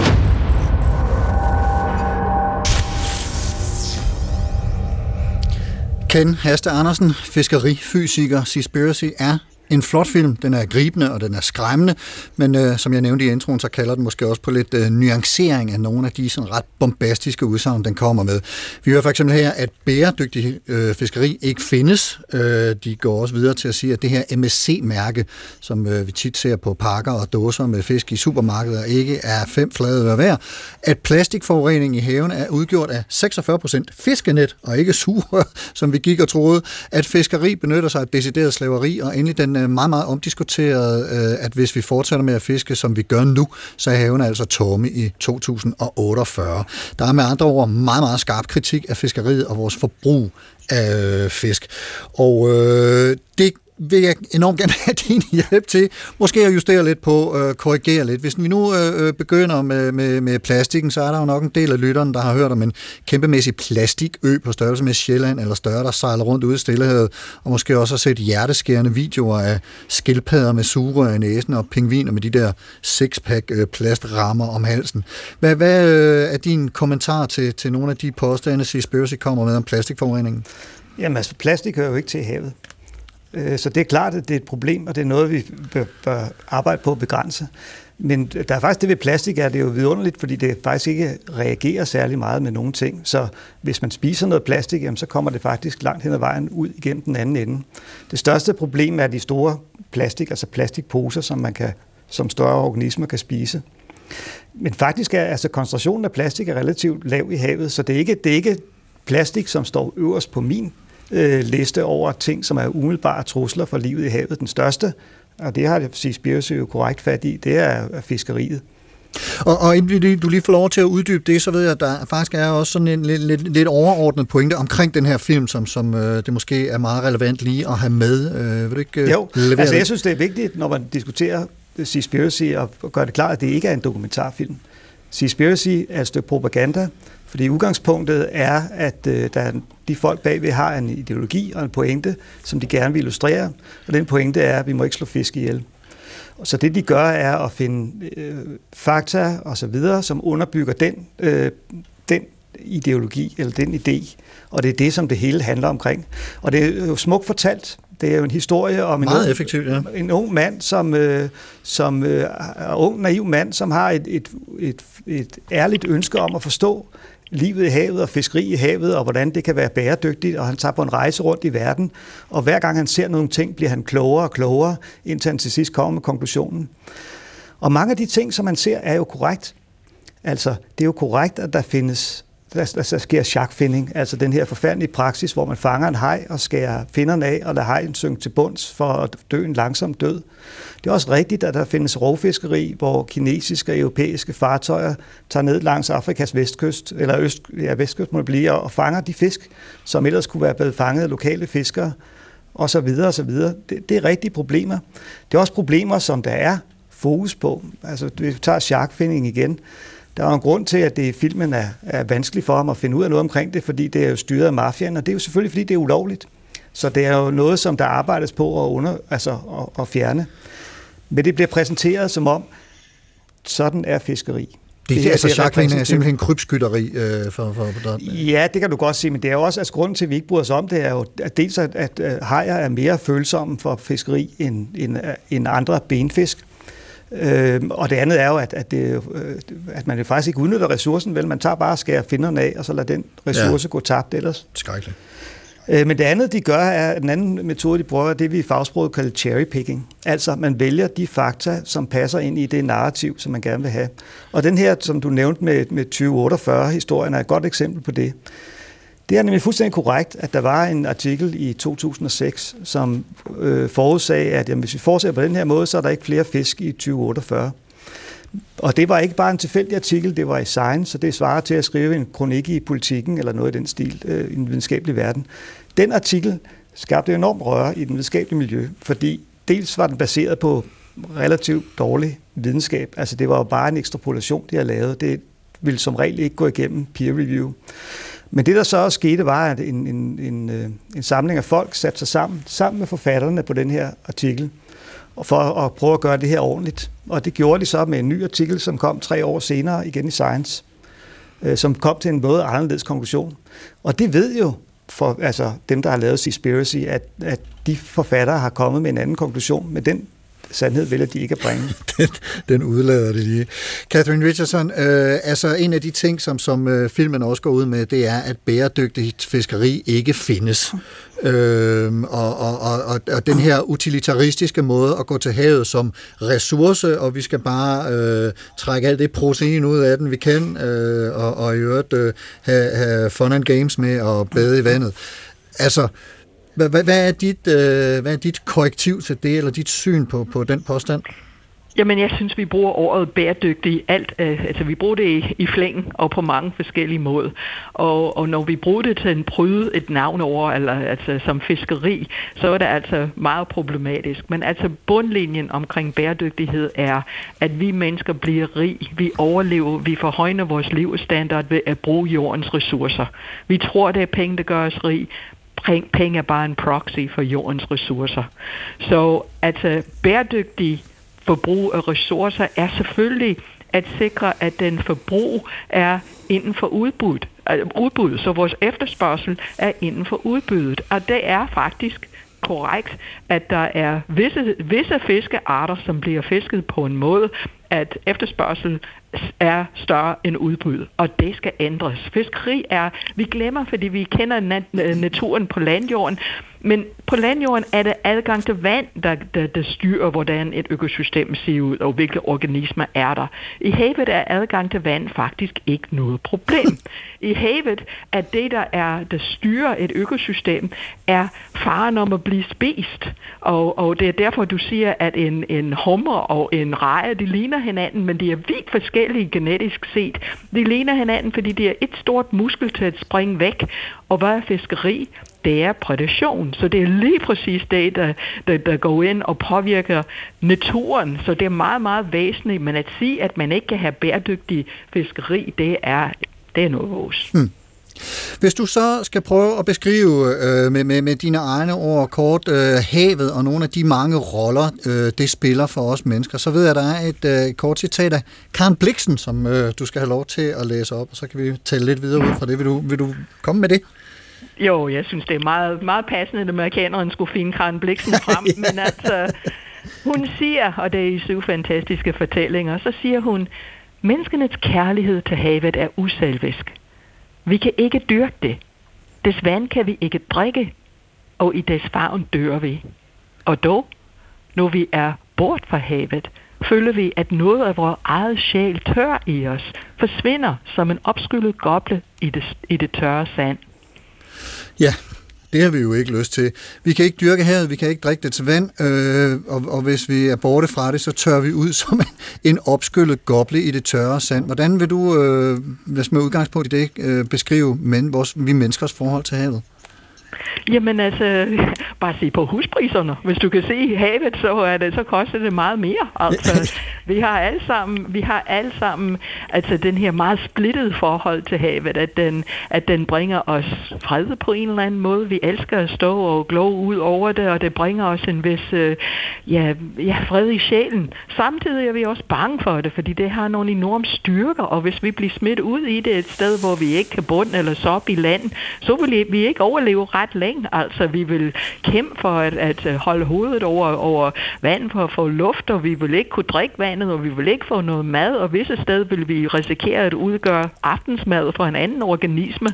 [6.16, 9.38] Ken Haste Andersen, fiskerifysiker, Seaspiracy er
[9.70, 10.36] en flot film.
[10.36, 11.96] Den er gribende, og den er skræmmende,
[12.36, 14.90] men øh, som jeg nævnte i introen, så kalder den måske også på lidt øh,
[14.90, 18.42] nuancering af nogle af de sådan ret bombastiske udsagn, den kommer med.
[18.84, 22.20] Vi hører for eksempel her, at bæredygtig øh, fiskeri ikke findes.
[22.34, 25.26] Øh, de går også videre til at sige, at det her MSC-mærke,
[25.60, 29.46] som øh, vi tit ser på pakker og dåser med fisk i supermarkeder, ikke er
[29.48, 30.42] fem flade øre værd.
[30.84, 36.20] At plastikforurening i haven er udgjort af 46% fiskenet, og ikke sugerør, som vi gik
[36.20, 36.62] og troede.
[36.92, 41.46] At fiskeri benytter sig af decideret slaveri, og endelig den Øh, meget, meget omdiskuteret, øh,
[41.46, 44.46] at hvis vi fortsætter med at fiske, som vi gør nu, så er haven altså
[44.46, 46.64] tomme i 2048.
[47.00, 50.32] Der er med andre ord meget, meget skarp kritik af fiskeriet og vores forbrug
[50.70, 51.68] af øh, fisk.
[52.14, 55.90] Og øh, det vil jeg enormt gerne have din hjælp til.
[56.18, 58.22] Måske at justere lidt på, øh, korrigere lidt.
[58.22, 61.44] Hvis vi nu øh, øh begynder med, med, med plastikken, så er der jo nok
[61.44, 62.74] en del af lytterne, der har hørt om en
[63.06, 67.12] kæmpemæssig plastikø på størrelse med Sjælland eller større, der sejler rundt ude i Stillehavet,
[67.44, 72.12] og måske også har set hjerteskærende videoer af skildpadder med sugerør i næsen og pingviner
[72.12, 75.04] med de der sixpack øh, plastrammer om halsen.
[75.40, 79.56] Hvad, hvad øh, er din kommentar til, til nogle af de påstande, Seaspiracy kommer med
[79.56, 80.46] om plastikforureningen?
[81.00, 82.54] Jamen altså, plastik hører jo ikke til havet.
[83.36, 85.46] Øh, Så det er klart, at det er et problem, og det er noget, vi
[85.74, 87.48] bør- arbejde på at begrænse.
[87.98, 90.88] Men der er faktisk det ved plastik, er det er jo vidunderligt, fordi det faktisk
[90.88, 93.02] ikke reagerer særlig meget med nogen ting.
[93.04, 93.28] Så
[93.62, 96.70] hvis man spiser noget plastik, jamen, så kommer det faktisk langt hen ad vejen ud
[96.76, 97.64] igennem den anden ende.
[98.12, 99.58] Det største problem er de store
[99.92, 101.70] plastik, altså plastikposer, som man kan,
[102.08, 103.62] som større organismer kan spise.
[104.54, 108.00] Men faktisk er altså koncentrationen af plastik er relativt lav i havet, så det er
[108.00, 108.58] ikke, det er ikke
[109.06, 110.74] plastik, som står øverst på min
[111.12, 114.40] øh, liste over ting, som er umiddelbare trusler for livet i havet.
[114.40, 114.94] Den største,
[115.40, 118.62] og det har det Seaspiracy jo korrekt fat i, det er er fiskeriet.
[119.40, 121.80] Og, og inden du lige får lov til at uddybe det, så ved jeg, at
[121.80, 125.48] der faktisk er også sådan en lidt, lidt, lidt overordnet pointe omkring den her film,
[125.48, 128.36] som, som øh, det måske er meget relevant lige at have med.
[128.36, 129.78] Øh, vil du ikke øh, Jo, levere altså det?
[129.78, 131.46] jeg synes, det er vigtigt, når man diskuterer
[131.84, 134.56] Seaspiracy, og gøre det klart, at det ikke er en dokumentarfilm.
[135.10, 136.88] Seaspiracy er et stykke propaganda,
[137.26, 139.52] Fordi udgangspunktet er, at øh, der er,
[139.88, 143.52] de folk bagved har en ideologi og en pointe, som de gerne vil illustrere,
[143.88, 145.64] og den pointe er, at vi må ikke slå fisk ihjel.
[146.44, 148.36] Så det de gør er at finde øh,
[148.74, 151.52] fakta og så videre, som underbygger den, øh,
[152.10, 152.22] den
[152.60, 154.16] ideologi eller den idé.
[154.50, 156.06] Og det er det, som det hele handler omkring.
[156.42, 157.78] Og det er jo smukt fortalt.
[158.02, 159.82] Det er jo en historie om en, Meget ung, effektivt, ja.
[159.96, 161.30] en ung mand, som, øh,
[161.64, 162.30] som øh,
[162.76, 166.86] ung, naiv mand, som har et, et, et, et ærligt ønske om at forstå
[167.30, 170.58] livet i havet og fiskeri i havet, og hvordan det kan være bæredygtigt, og han
[170.58, 171.92] tager på en rejse rundt i verden,
[172.30, 175.52] og hver gang han ser nogle ting, bliver han klogere og klogere, indtil han til
[175.52, 176.70] sidst kommer med konklusionen.
[177.60, 179.56] Og mange af de ting, som man ser, er jo korrekt.
[180.24, 182.25] Altså, det er jo korrekt, at der findes
[182.56, 186.26] der, der, der sker sjakfinding, altså den her forfærdelige praksis, hvor man fanger en haj
[186.30, 189.94] og skærer finderne af, og lader hejen synke til bunds for at dø en langsom
[189.94, 190.22] død.
[190.84, 194.96] Det er også rigtigt, at der findes rovfiskeri, hvor kinesiske og europæiske fartøjer
[195.30, 199.14] tager ned langs Afrikas vestkyst, eller øst, ja, vestkyst må det blive, og fanger de
[199.14, 199.50] fisk,
[199.84, 201.92] som ellers kunne være blevet fanget af lokale fiskere,
[202.54, 203.54] og så videre og så videre.
[203.70, 204.78] Det, det er rigtige problemer.
[205.32, 206.58] Det er også problemer, som der er
[206.90, 207.64] fokus på.
[207.84, 209.60] Altså, vi tager sharkfinding igen.
[210.18, 212.70] Der er jo en grund til, at det i filmen er, er vanskeligt for ham
[212.70, 215.06] at finde ud af noget omkring det, fordi det er jo styret af mafiaen, og
[215.06, 216.28] det er jo selvfølgelig, fordi det er ulovligt.
[216.74, 220.26] Så det er jo noget, som der arbejdes på at, under, altså, at, at fjerne.
[221.10, 222.44] Men det bliver præsenteret som om,
[223.44, 224.58] sådan er fiskeri.
[224.90, 228.70] Det, det, altså, er sharkfinding er simpelthen krybskytteri øh, for, for, for Ja, det kan
[228.70, 230.42] du godt sige, men det er jo også, altså grunden til, at vi ikke bryder
[230.42, 233.76] os om det, er jo at dels, at, at øh, hajer er mere følsomme for
[233.76, 234.98] fiskeri end, end,
[235.30, 236.46] end andre benfisk.
[237.22, 239.36] Øhm, og det andet er jo, at, at, det, øh,
[239.74, 241.28] at man faktisk ikke udnytter ressourcen, vel?
[241.28, 243.70] Man tager bare og skærer finderne af, og så lader den ressource ja.
[243.70, 244.48] gå tabt ellers.
[244.54, 244.98] Skrækkeligt.
[245.68, 248.40] Øh, men det andet, de gør, er, den anden metode, de bruger, er det, vi
[248.40, 249.88] i fagsproget kalder cherry picking.
[250.06, 253.72] Altså, man vælger de fakta, som passer ind i det narrativ, som man gerne vil
[253.72, 253.90] have.
[254.32, 258.14] Og den her, som du nævnte med, med 2048-historien, er et godt eksempel på det.
[259.10, 263.06] Det er nemlig fuldstændig korrekt, at der var en artikel i 2006, som
[263.38, 266.06] øh, forudsagde, at jamen, hvis vi fortsætter på den her måde, så er der ikke
[266.06, 267.52] flere fisk i 2048.
[268.58, 271.42] Og det var ikke bare en tilfældig artikel, det var i Science, så det svarer
[271.42, 274.48] til at skrive en kronik i politikken eller noget i den stil øh, i den
[274.48, 275.28] videnskabelige verden.
[275.78, 276.40] Den artikel
[276.74, 280.66] skabte enormt røre i den videnskabelige miljø, fordi dels var den baseret på
[281.18, 285.02] relativt dårlig videnskab, altså det var jo bare en ekstrapolation, de havde lavet.
[285.02, 285.22] Det
[285.62, 287.54] ville som regel ikke gå igennem peer review.
[288.36, 291.44] Men det, der så også skete, var, at en, en, en, øh, en samling af
[291.44, 294.50] folk satte sig sammen, sammen med forfatterne på den her artikel,
[295.16, 296.92] og for at prøve at gøre det her ordentligt.
[297.10, 300.08] Og det gjorde de så med en ny artikel, som kom tre år senere igen
[300.08, 300.64] i Science,
[301.42, 303.36] øh, som kom til en både anderledes konklusion.
[303.84, 304.54] Og det ved jo
[304.90, 308.98] for altså dem, der har lavet Seaspiracy, at, at de forfattere har kommet med en
[308.98, 310.08] anden konklusion, men den
[310.56, 311.64] sandhed vælger de ikke at bringe.
[311.98, 312.10] den,
[312.50, 313.48] den udlader det lige.
[313.92, 317.66] Catherine Richardson, øh, altså en af de ting, som, som øh, filmen også går ud
[317.66, 320.74] med, det er, at bæredygtigt fiskeri ikke findes.
[321.24, 325.94] Øh, og, og, og, og, og den her utilitaristiske måde at gå til havet som
[326.22, 330.58] ressource, og vi skal bare øh, trække alt det protein ud af den, vi kan,
[330.58, 334.64] øh, og, og i øvrigt øh, have, have fun and games med at bade i
[334.64, 334.94] vandet.
[335.60, 335.88] Altså,
[336.56, 340.06] hvad, hvad, hvad, er dit, øh, hvad er dit korrektiv til det, eller dit syn
[340.06, 341.02] på, på den påstand?
[341.78, 344.14] Jamen, jeg synes, vi bruger ordet bæredygtig i alt.
[344.20, 347.30] Øh, altså, vi bruger det i, i flæng og på mange forskellige måder.
[347.74, 351.42] Og, og når vi bruger det til en pryde et navn over, eller altså som
[351.42, 354.30] fiskeri, så er det altså meget problematisk.
[354.30, 357.02] Men altså, bundlinjen omkring bæredygtighed er,
[357.40, 362.54] at vi mennesker bliver rig, vi overlever, vi forhøjner vores levestandard ved at bruge jordens
[362.54, 363.06] ressourcer.
[363.48, 365.08] Vi tror, det er penge, der gør os rig,
[365.68, 368.24] Peng- penge er bare en proxy for jordens ressourcer.
[368.80, 370.84] Så altså øh, bæredygtig
[371.22, 373.38] forbrug af ressourcer er selvfølgelig
[373.74, 376.00] at sikre, at den forbrug er
[376.30, 377.20] inden for udbud,
[377.52, 380.82] øh, udbud, så vores efterspørgsel er inden for udbuddet.
[380.90, 382.10] Og det er faktisk
[382.42, 382.98] korrekt,
[383.30, 387.30] at der er visse, visse fiskearter, som bliver fisket på en måde,
[387.70, 388.80] at efterspørgsel
[389.40, 392.10] er større end udbud, og det skal ændres.
[392.14, 396.20] Fiskeri er, vi glemmer, fordi vi kender nat- naturen på landjorden,
[396.66, 401.36] men på landjorden er det adgang til vand, der, der, der styrer, hvordan et økosystem
[401.36, 403.28] ser ud, og hvilke organismer er der.
[403.62, 406.78] I havet er adgang til vand faktisk ikke noget problem.
[407.22, 410.70] I havet er det, der, er, der styrer et økosystem,
[411.08, 413.12] er faren om at blive spist.
[413.42, 417.26] Og, og det er derfor, du siger, at en, en hummer og en reje, de
[417.26, 420.18] ligner hinanden, men de er vidt forskellige genetisk set.
[420.56, 423.66] De ligner hinanden, fordi de er et stort muskel til at springe væk.
[424.10, 425.10] Og hvad er fiskeri?
[425.46, 426.54] det er prædation.
[426.54, 428.14] Så det er lige præcis det, der,
[428.48, 430.04] der, der går ind og påvirker
[430.42, 431.20] naturen.
[431.26, 432.62] Så det er meget, meget væsentligt.
[432.62, 436.10] Men at sige, at man ikke kan have bæredygtig fiskeri, det er
[436.56, 437.32] Det er noget vores.
[437.34, 437.52] Hmm.
[438.40, 442.48] Hvis du så skal prøve at beskrive øh, med, med, med dine egne ord kort
[442.48, 446.52] øh, havet og nogle af de mange roller, øh, det spiller for os mennesker, så
[446.52, 448.22] ved jeg, at der er et øh, kort citat af
[448.54, 451.40] Karen Bliksen, som øh, du skal have lov til at læse op, og så kan
[451.40, 452.58] vi tale lidt videre ud fra det.
[452.58, 453.82] Vil du, vil du komme med det?
[454.60, 458.46] Jo, jeg synes, det er meget, meget passende, at amerikaneren skulle finde Karen Bliksen frem,
[458.46, 458.54] ja.
[458.56, 459.34] men altså,
[460.04, 463.48] hun siger, og det er i syv fantastiske fortællinger, så siger hun,
[464.02, 466.74] menneskenes kærlighed til havet er uselvisk.
[467.46, 468.58] Vi kan ikke dyrke det.
[469.26, 470.74] Des vand kan vi ikke drikke,
[471.38, 472.84] og i des favn dør vi.
[473.46, 473.88] Og dog,
[474.56, 476.30] når vi er bort fra havet,
[476.70, 481.58] føler vi, at noget af vores eget sjæl tør i os, forsvinder som en opskyllet
[481.58, 483.58] goble i det, i det tørre sand.
[484.80, 484.94] Ja,
[485.56, 486.52] det har vi jo ikke lyst til.
[486.84, 490.10] Vi kan ikke dyrke havet, vi kan ikke drikke dets vand, øh, og, og hvis
[490.10, 492.08] vi er borte fra det, så tør vi ud som en,
[492.44, 494.46] en opskyllet goble i det tørre sand.
[494.46, 498.94] Hvordan vil du, øh, hvis med udgangspunkt i det, øh, beskrive men, vores, vi menneskers
[498.94, 499.62] forhold til havet?
[500.70, 501.48] Jamen altså,
[502.00, 503.16] bare se på huspriserne.
[503.24, 506.08] Hvis du kan se havet, så, er det, så koster det meget mere.
[506.16, 506.74] Altså,
[507.14, 509.18] vi har alle sammen, vi har alle sammen
[509.50, 514.36] altså den her meget splittede forhold til havet, at den, at den bringer os fred
[514.36, 515.30] på en eller anden måde.
[515.30, 518.74] Vi elsker at stå og glo ud over det, og det bringer os en vis
[518.74, 518.96] øh,
[519.48, 521.14] ja, ja, fred i sjælen.
[521.36, 525.04] Samtidig er vi også bange for det, fordi det har nogle enorme styrker, og hvis
[525.04, 527.90] vi bliver smidt ud i det et sted, hvor vi ikke kan bunde eller så
[527.90, 530.68] op i land, så vil vi ikke overleve ret længe.
[530.72, 535.12] Altså, vi vil kæmpe for at, at øh, holde hovedet over, over vand for at
[535.12, 538.06] få luft, og vi vil ikke kunne drikke vandet, og vi vil ikke få noget
[538.06, 542.68] mad, og visse sted vil vi risikere at udgøre aftensmad for en anden organisme.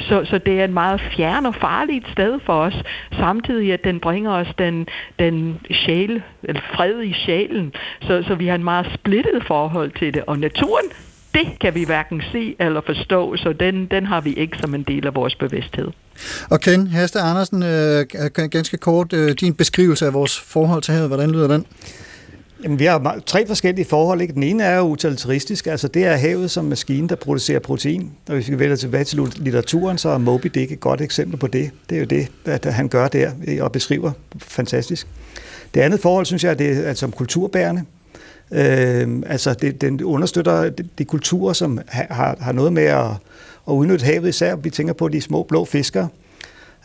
[0.00, 4.00] Så, så det er et meget fjern og farligt sted for os, samtidig at den
[4.00, 7.72] bringer os den, den sjæl, eller fred i sjælen.
[8.02, 10.24] Så, så vi har en meget splittet forhold til det.
[10.26, 10.84] Og naturen,
[11.34, 14.82] det kan vi hverken se eller forstå, så den, den har vi ikke som en
[14.82, 15.88] del af vores bevidsthed.
[16.50, 18.06] Og Ken Haste Andersen, øh,
[18.50, 21.66] ganske kort, øh, din beskrivelse af vores forhold til havet, hvordan lyder den?
[22.64, 24.20] Jamen, vi har tre forskellige forhold.
[24.20, 24.34] Ikke?
[24.34, 28.12] Den ene er jo utilitaristisk, altså det er havet som maskine, der producerer protein.
[28.28, 31.46] Og hvis vi vælger tilbage til litteraturen, så er Moby Dick et godt eksempel på
[31.46, 31.70] det.
[31.90, 35.06] Det er jo det, at han gør der og beskriver fantastisk.
[35.74, 37.84] Det andet forhold, synes jeg, det er som kulturbærende.
[38.52, 43.10] Øh, altså, det, den understøtter de, de kulturer, som har, har noget med at,
[43.68, 46.08] at udnytte havet, især vi tænker på de små blå fiskere.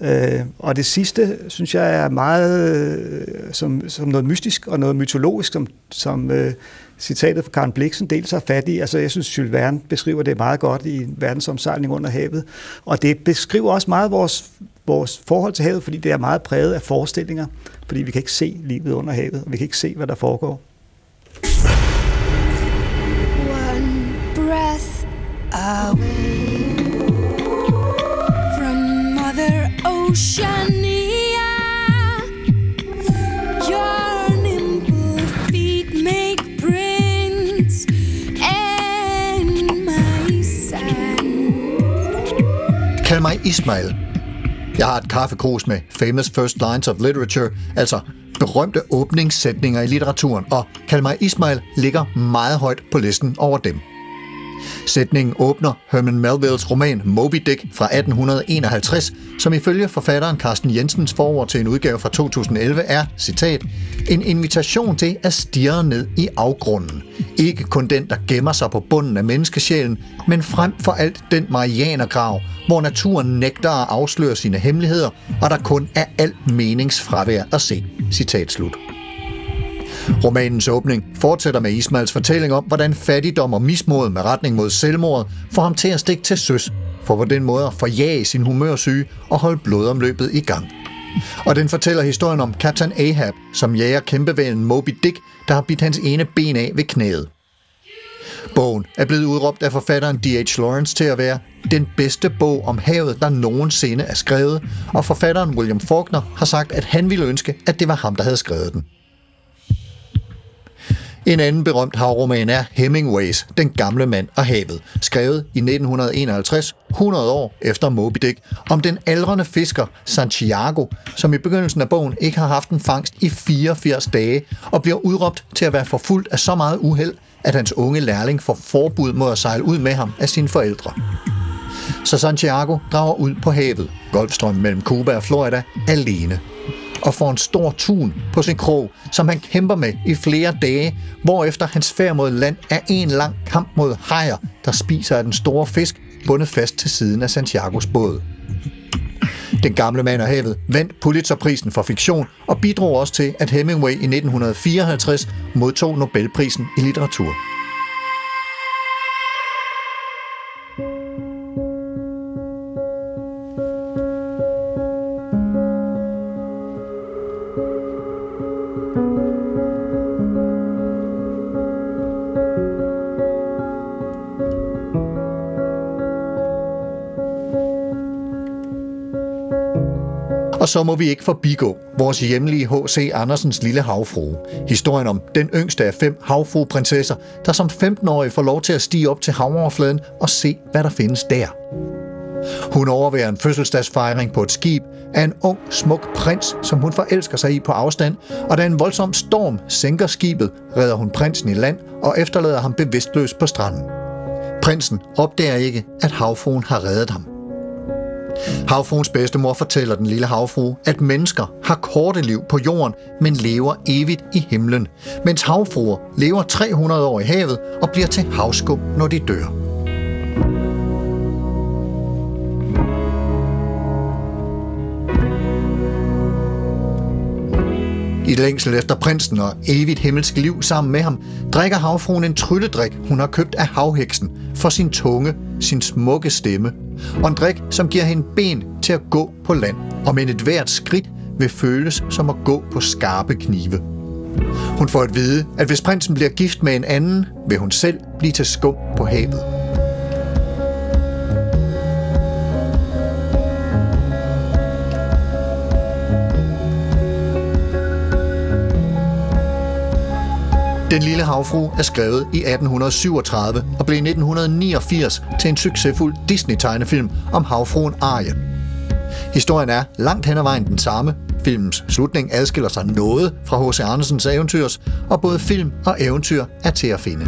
[0.02, 4.96] Øh, og det sidste, synes jeg, er meget øh, som, som noget mystisk og noget
[4.96, 6.54] mytologisk, som, som øh,
[7.00, 8.80] citatet fra Karen Bliksen dels har fat i.
[8.80, 12.44] Altså, jeg synes, Jules Verne beskriver det meget godt i verdensomsejling under havet.
[12.86, 14.52] Og det beskriver også meget vores,
[14.88, 17.46] vores forhold til havet, fordi det er meget præget af forestillinger,
[17.88, 20.16] fordi vi kan ikke se livet under havet, og vi kan ikke se, hvad der
[20.16, 20.62] foregår.
[23.50, 25.06] One breath
[25.54, 26.78] away
[28.58, 31.50] from Mother Oceania.
[33.70, 35.20] Your nimble
[35.50, 41.24] feet make prints in my sand.
[43.06, 43.96] Kald mig Ismail.
[44.78, 48.00] Jeg har et kaffekrus med famous first lines of literature, altså
[48.44, 53.80] berømte åbningssætninger i litteraturen, og Kalmar Ismail ligger meget højt på listen over dem.
[54.86, 61.48] Sætningen åbner Herman Melvilles roman Moby Dick fra 1851, som ifølge forfatteren Carsten Jensens forord
[61.48, 63.62] til en udgave fra 2011 er, citat,
[64.10, 67.04] en invitation til at stirre ned i afgrunden.
[67.38, 69.98] Ikke kun den, der gemmer sig på bunden af menneskesjælen,
[70.28, 75.10] men frem for alt den marianergrav, hvor naturen nægter at afsløre sine hemmeligheder,
[75.42, 77.86] og der kun er alt meningsfravær at se.
[78.12, 78.93] Citat slut.
[80.24, 85.30] Romanens åbning fortsætter med Ismails fortælling om, hvordan fattigdom og mismod med retning mod selvmord
[85.52, 86.72] får ham til at stikke til søs,
[87.04, 90.68] for på den måde at forjage sin humørsyge og holde blodomløbet i gang.
[91.46, 95.82] Og den fortæller historien om Captain Ahab, som jager kæmpevælen Moby Dick, der har bidt
[95.82, 97.30] hans ene ben af ved knæet.
[98.56, 100.60] Bogen er blevet udråbt af forfatteren D.H.
[100.60, 101.40] Lawrence til at være
[101.72, 104.64] den bedste bog om havet, der nogensinde er skrevet,
[104.94, 108.24] og forfatteren William Faulkner har sagt, at han ville ønske, at det var ham, der
[108.24, 108.86] havde skrevet den.
[111.26, 117.32] En anden berømt havroman er Hemingways Den gamle mand og havet, skrevet i 1951, 100
[117.32, 122.38] år efter Moby Dick, om den aldrende fisker Santiago, som i begyndelsen af bogen ikke
[122.38, 126.40] har haft en fangst i 84 dage, og bliver udråbt til at være forfulgt af
[126.40, 130.14] så meget uheld, at hans unge lærling får forbud mod at sejle ud med ham
[130.20, 130.94] af sine forældre.
[132.06, 136.40] Så Santiago drager ud på havet, Golfstrømmen mellem Cuba og Florida, alene
[137.04, 140.98] og får en stor tun på sin krog, som han kæmper med i flere dage,
[141.24, 145.34] hvorefter hans færd mod land er en lang kamp mod hajer, der spiser af den
[145.34, 148.22] store fisk, bundet fast til siden af Santiagos båd.
[149.64, 153.92] Den gamle mand af havet vandt Pulitzerprisen for fiktion og bidrog også til, at Hemingway
[153.92, 157.53] i 1954 modtog Nobelprisen i litteratur.
[180.74, 183.12] Så må vi ikke forbigå vores hjemlige H.C.
[183.14, 184.38] Andersens lille havfrue.
[184.68, 189.10] Historien om den yngste af fem havfrueprinsesser, der som 15-årig får lov til at stige
[189.10, 191.48] op til havoverfladen og se, hvad der findes der.
[192.74, 194.84] Hun overværer en fødselsdagsfejring på et skib
[195.14, 198.16] af en ung, smuk prins, som hun forelsker sig i på afstand,
[198.50, 202.74] og da en voldsom storm sænker skibet, redder hun prinsen i land og efterlader ham
[202.74, 203.84] bevidstløs på stranden.
[204.62, 207.33] Prinsen opdager ikke, at havfruen har reddet ham.
[208.68, 213.76] Havfruens bedstemor fortæller den lille havfrue, at mennesker har korte liv på jorden, men lever
[213.88, 214.88] evigt i himlen,
[215.26, 219.64] mens havfruer lever 300 år i havet og bliver til havskum, når de dør.
[228.28, 231.22] I længsel efter prinsen og evigt himmelsk liv sammen med ham,
[231.54, 235.34] drikker havfruen en trylledrik, hun har købt af havheksen, for sin tunge,
[235.64, 236.72] sin smukke stemme,
[237.24, 240.42] og en drik, som giver hende ben til at gå på land, og med et
[240.42, 243.80] hvert skridt vil føles som at gå på skarpe knive.
[244.78, 248.00] Hun får at vide, at hvis prinsen bliver gift med en anden, vil hun selv
[248.20, 249.53] blive til skum på havet.
[260.94, 267.10] Den lille havfru er skrevet i 1837 og blev i 1989 til en succesfuld Disney-tegnefilm
[267.32, 268.36] om havfruen Ariel.
[269.34, 271.16] Historien er langt hen ad vejen den samme.
[271.46, 273.80] Filmens slutning adskiller sig noget fra H.C.
[273.80, 277.26] Andersens eventyrs, og både film og eventyr er til at finde.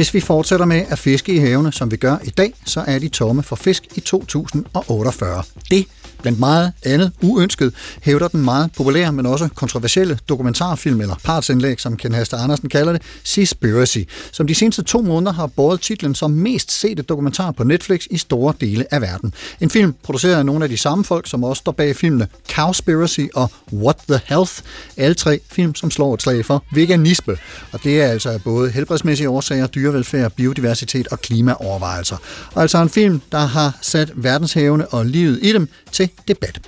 [0.00, 2.98] Hvis vi fortsætter med at fiske i havene, som vi gør i dag, så er
[2.98, 5.42] de tomme for fisk i 2048.
[5.70, 5.86] Det
[6.22, 11.96] Blandt meget andet uønsket hævder den meget populære, men også kontroversielle dokumentarfilm, eller partsindlæg, som
[11.96, 13.98] Ken Hester Andersen kalder det, Seaspiracy,
[14.32, 18.18] som de seneste to måneder har båret titlen som mest sete dokumentar på Netflix i
[18.18, 19.34] store dele af verden.
[19.60, 23.20] En film produceret af nogle af de samme folk, som også står bag filmene Cowspiracy
[23.34, 24.52] og What the Health.
[24.96, 27.36] Alle tre film, som slår et slag for veganisme.
[27.72, 32.16] Og det er altså både helbredsmæssige årsager, dyrevelfærd, biodiversitet og klimaovervejelser.
[32.52, 36.60] Og altså en film, der har sat verdenshavene og livet i dem til debat.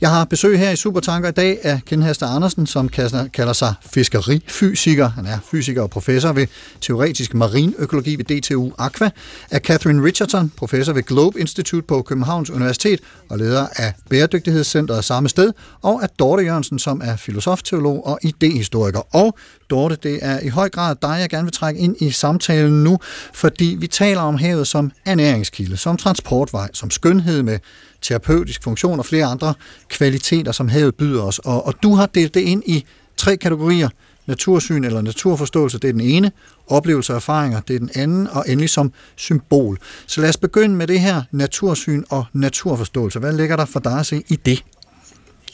[0.00, 3.74] Jeg har besøg her i Supertanker i dag af Ken Haster Andersen, som kalder sig
[3.94, 5.08] fiskerifysiker.
[5.08, 6.46] Han er fysiker og professor ved
[6.80, 9.10] teoretisk marinøkologi ved DTU Aqua.
[9.50, 15.28] Af Catherine Richardson, professor ved Globe Institute på Københavns Universitet og leder af Bæredygtighedscenteret samme
[15.28, 15.52] sted.
[15.82, 19.16] Og af Dorte Jørgensen, som er filosof, teolog og idehistoriker.
[19.16, 19.38] Og
[19.70, 22.98] Dorte, det er i høj grad dig, jeg gerne vil trække ind i samtalen nu,
[23.34, 27.58] fordi vi taler om havet som ernæringskilde, som transportvej, som skønhed med
[28.04, 29.54] terapeutisk funktion og flere andre
[29.88, 31.38] kvaliteter, som havet byder os.
[31.38, 32.84] Og, og du har delt det ind i
[33.16, 33.88] tre kategorier.
[34.26, 36.32] Natursyn eller naturforståelse, det er den ene.
[36.66, 38.28] Oplevelser og erfaringer, det er den anden.
[38.28, 39.78] Og endelig som symbol.
[40.06, 43.18] Så lad os begynde med det her natursyn og naturforståelse.
[43.18, 44.64] Hvad ligger der for dig at se i det?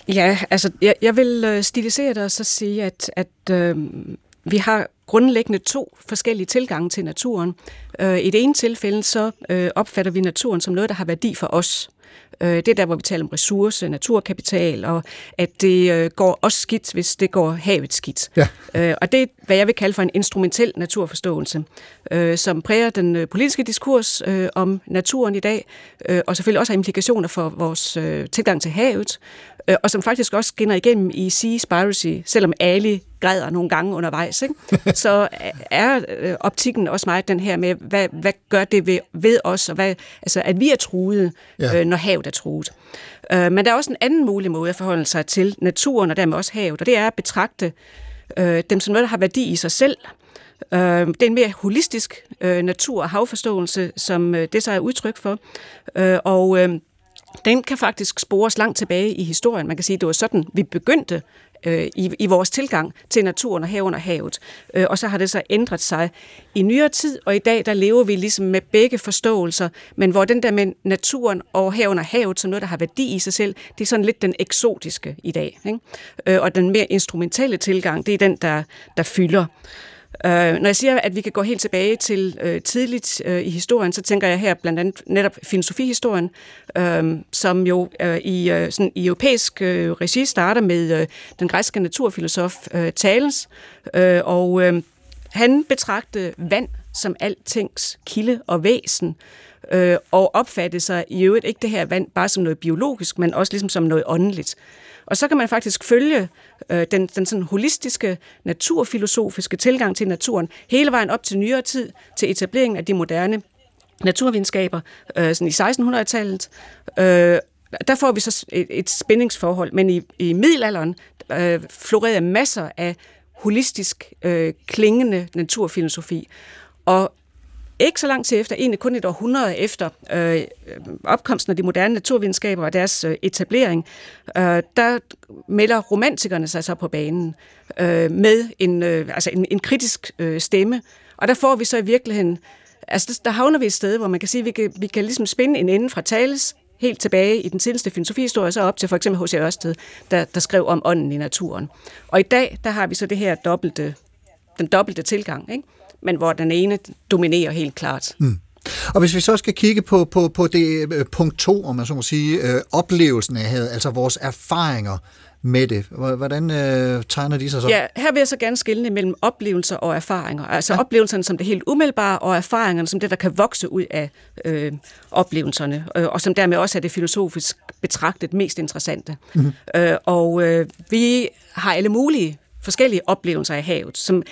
[0.08, 3.76] Ja, altså jeg, jeg vil øh, stilisere det og så sige, at, at øh,
[4.44, 7.54] vi har grundlæggende to forskellige tilgange til naturen.
[8.00, 11.34] Øh, I det ene tilfælde så øh, opfatter vi naturen som noget, der har værdi
[11.34, 11.90] for os.
[12.40, 15.02] Øh, det er der, hvor vi taler om ressource, naturkapital, og
[15.38, 18.30] at det øh, går også skidt, hvis det går havet skidt.
[18.36, 18.48] Ja.
[18.74, 21.64] Øh, og det hvad jeg vil kalde for en instrumentel naturforståelse,
[22.36, 24.22] som præger den politiske diskurs
[24.54, 25.66] om naturen i dag,
[26.26, 27.98] og selvfølgelig også har implikationer for vores
[28.32, 29.18] tilgang til havet,
[29.82, 34.54] og som faktisk også skinner igennem i Seaspiracy, selvom Ali græder nogle gange undervejs, ikke?
[35.02, 35.28] så
[35.70, 36.00] er
[36.40, 39.94] optikken også meget den her med, hvad, hvad gør det ved, ved os, og hvad,
[40.22, 41.84] altså, at vi er truet, ja.
[41.84, 42.72] når havet er truet.
[43.30, 46.36] men der er også en anden mulig måde at forholde sig til naturen, og dermed
[46.36, 47.72] også havet, og det er at betragte
[48.36, 49.96] øh, dem som noget, der har værdi i sig selv.
[50.72, 54.78] Øh, det er en mere holistisk øh, natur- og havforståelse, som øh, det så er
[54.78, 55.38] udtryk for.
[55.96, 56.80] Øh, og øh,
[57.44, 59.66] den kan faktisk spores langt tilbage i historien.
[59.66, 61.22] Man kan sige, at det var sådan, vi begyndte
[61.66, 64.38] øh, i, i vores tilgang til naturen og herunder havet.
[64.74, 66.10] Øh, og så har det så ændret sig
[66.54, 70.24] i nyere tid, og i dag der lever vi ligesom med begge forståelser, men hvor
[70.24, 73.54] den der med naturen og herunder havet som noget, der har værdi i sig selv,
[73.78, 75.58] det er sådan lidt den eksotiske i dag.
[75.64, 75.78] Ikke?
[76.26, 78.62] Øh, og den mere instrumentelle tilgang, det er den, der,
[78.96, 79.44] der fylder.
[80.24, 83.50] Øh, når jeg siger, at vi kan gå helt tilbage til øh, tidligt øh, i
[83.50, 86.30] historien, så tænker jeg her blandt andet netop filosofihistorien,
[86.76, 91.06] øh, som jo øh, i, øh, sådan, i europæisk øh, regi starter med øh,
[91.38, 93.48] den græske naturfilosof øh, Thales,
[93.94, 94.82] øh, og øh,
[95.30, 99.16] han betragtede vand som altings kilde og væsen,
[99.72, 103.34] øh, og opfattede sig i øvrigt ikke det her vand bare som noget biologisk, men
[103.34, 104.54] også ligesom som noget åndeligt.
[105.10, 106.28] Og så kan man faktisk følge
[106.70, 111.90] øh, den, den sådan holistiske, naturfilosofiske tilgang til naturen hele vejen op til nyere tid,
[112.16, 113.42] til etableringen af de moderne
[114.04, 114.80] naturvidenskaber,
[115.16, 116.48] øh, sådan i 1600-tallet.
[116.98, 117.38] Øh,
[117.88, 120.94] der får vi så et, et spændingsforhold, men i, i middelalderen
[121.32, 122.96] øh, florerede masser af
[123.32, 126.28] holistisk øh, klingende naturfilosofi.
[126.86, 127.12] Og
[127.80, 130.44] ikke så lang tid efter, egentlig kun et århundrede efter øh, øh,
[131.04, 133.84] opkomsten af de moderne naturvidenskaber og deres øh, etablering,
[134.36, 134.98] øh, der
[135.48, 137.34] melder romantikerne sig så på banen
[137.80, 140.82] øh, med en, øh, altså en, en kritisk øh, stemme.
[141.16, 142.38] Og der får vi så i virkeligheden,
[142.88, 144.86] altså der, der havner vi et sted, hvor man kan sige, at vi kan, vi
[144.86, 148.76] kan ligesom spænde en ende fra tales helt tilbage i den tidligste filosofihistorie, så op
[148.76, 149.34] til for eksempel H.C.
[149.34, 149.74] Ørsted,
[150.10, 151.68] der, der skrev om ånden i naturen.
[152.08, 153.94] Og i dag, der har vi så det her dobbelte,
[154.58, 155.64] den dobbelte tilgang, ikke?
[156.02, 156.78] Men hvor den ene
[157.10, 158.14] dominerer helt klart.
[158.18, 158.38] Mm.
[158.94, 161.86] Og hvis vi så skal kigge på, på, på det øh, punkt to, om man
[161.86, 164.98] så må sige, øh, oplevelsen af havet, altså vores erfaringer
[165.42, 165.86] med det.
[166.16, 167.68] Hvordan øh, tegner de sig så?
[167.68, 170.44] Ja, her vil jeg så gerne skille mellem oplevelser og erfaringer.
[170.44, 170.80] Altså ja.
[170.80, 174.10] oplevelserne som det helt umiddelbare, og erfaringerne som det, der kan vokse ud af
[174.44, 174.72] øh,
[175.10, 179.16] oplevelserne, øh, og som dermed også er det filosofisk betragtet mest interessante.
[179.34, 179.52] Mm-hmm.
[179.76, 184.22] Øh, og øh, vi har alle mulige forskellige oplevelser af havet, som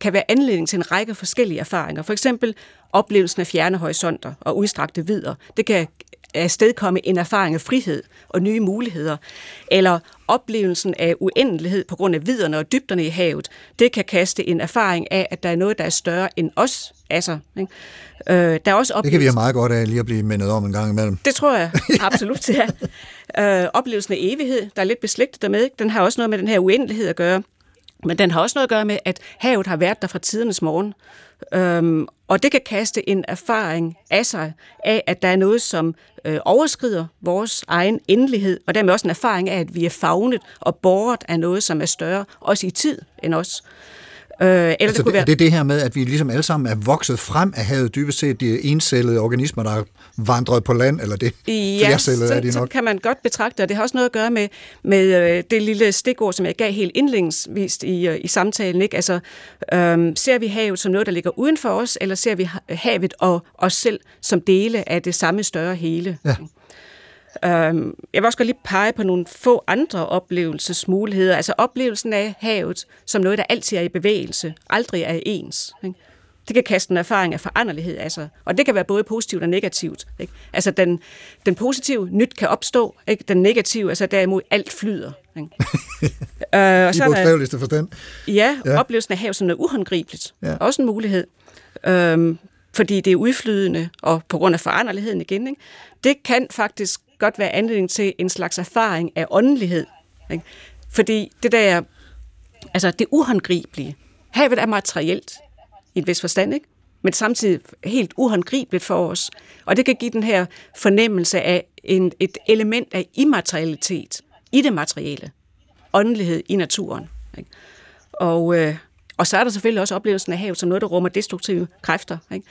[0.00, 2.02] kan være anledning til en række forskellige erfaringer.
[2.02, 2.54] For eksempel
[2.92, 5.34] oplevelsen af fjerne horisonter og udstrakte vidder.
[5.56, 5.86] Det kan
[6.34, 9.16] afstedkomme en erfaring af frihed og nye muligheder.
[9.70, 9.98] Eller
[10.28, 13.48] oplevelsen af uendelighed på grund af vidderne og dybderne i havet.
[13.78, 16.92] Det kan kaste en erfaring af, at der er noget, der er større end os.
[17.10, 17.72] Altså, ikke?
[18.30, 20.50] Øh, der er også det kan vi have meget godt af lige at blive mindet
[20.50, 21.16] om en gang imellem.
[21.24, 23.62] Det tror jeg absolut, er.
[23.62, 26.48] Øh, oplevelsen af evighed, der er lidt beslægtet dermed, den har også noget med den
[26.48, 27.42] her uendelighed at gøre.
[28.04, 30.62] Men den har også noget at gøre med, at havet har været der fra tidernes
[30.62, 30.94] morgen.
[31.54, 34.52] Øhm, og det kan kaste en erfaring af sig
[34.84, 35.94] af, at der er noget, som
[36.24, 40.42] øh, overskrider vores egen endelighed, og dermed også en erfaring af, at vi er fagnet
[40.60, 43.62] og borget af noget, som er større, også i tid end os.
[44.42, 45.20] Øh, eller altså, det, kunne være...
[45.20, 47.94] er det det her med, at vi ligesom alle sammen er vokset frem af havet,
[47.94, 49.82] dybest set de encellede organismer, der er
[50.16, 52.54] vandret på land, eller det ja, flercellede er de nok?
[52.54, 54.48] så kan man godt betragte, og det har også noget at gøre med,
[54.84, 58.82] med øh, det lille stikord, som jeg gav helt indledningsvist i, øh, i samtalen.
[58.82, 58.96] Ikke?
[58.96, 59.20] Altså,
[59.72, 63.14] øhm, ser vi havet som noget, der ligger uden for os, eller ser vi havet
[63.18, 66.18] og os selv som dele af det samme større hele?
[66.24, 66.34] Ja.
[67.44, 71.36] Øhm, jeg vil også godt lige pege på nogle få andre oplevelsesmuligheder.
[71.36, 75.72] Altså oplevelsen af havet som noget, der altid er i bevægelse, aldrig er ens.
[75.84, 75.98] Ikke?
[76.48, 78.28] Det kan kaste en erfaring af foranderlighed af sig.
[78.44, 80.06] Og det kan være både positivt og negativt.
[80.18, 80.32] Ikke?
[80.52, 81.00] Altså den,
[81.46, 83.24] den positive nyt kan opstå, ikke?
[83.28, 85.12] den negative, altså derimod alt flyder.
[85.36, 85.48] Ikke?
[86.54, 87.88] øh, og så I bogstaveligste forstand.
[88.28, 90.34] Ja, ja, oplevelsen af havet som noget uhåndgribeligt.
[90.42, 90.56] Ja.
[90.56, 91.26] Også en mulighed.
[91.86, 92.38] Øhm,
[92.74, 95.46] fordi det er udflydende, og på grund af foranderligheden igen.
[95.46, 95.60] Ikke?
[96.04, 99.86] Det kan faktisk godt være anledning til en slags erfaring af åndelighed.
[100.30, 100.44] Ikke?
[100.90, 101.82] Fordi det der,
[102.74, 103.96] altså det uhåndgribelige,
[104.30, 105.32] havet er materielt
[105.94, 106.66] i et vis forstand, ikke?
[107.02, 109.30] men samtidig helt uhåndgribeligt for os.
[109.64, 110.46] Og det kan give den her
[110.76, 114.20] fornemmelse af en, et element af immaterialitet
[114.52, 115.30] i det materielle.
[115.92, 117.08] Åndelighed i naturen.
[117.38, 117.50] Ikke?
[118.12, 118.76] Og, øh,
[119.16, 122.18] og så er der selvfølgelig også oplevelsen af havet som noget, der rummer destruktive kræfter.
[122.32, 122.46] Ikke?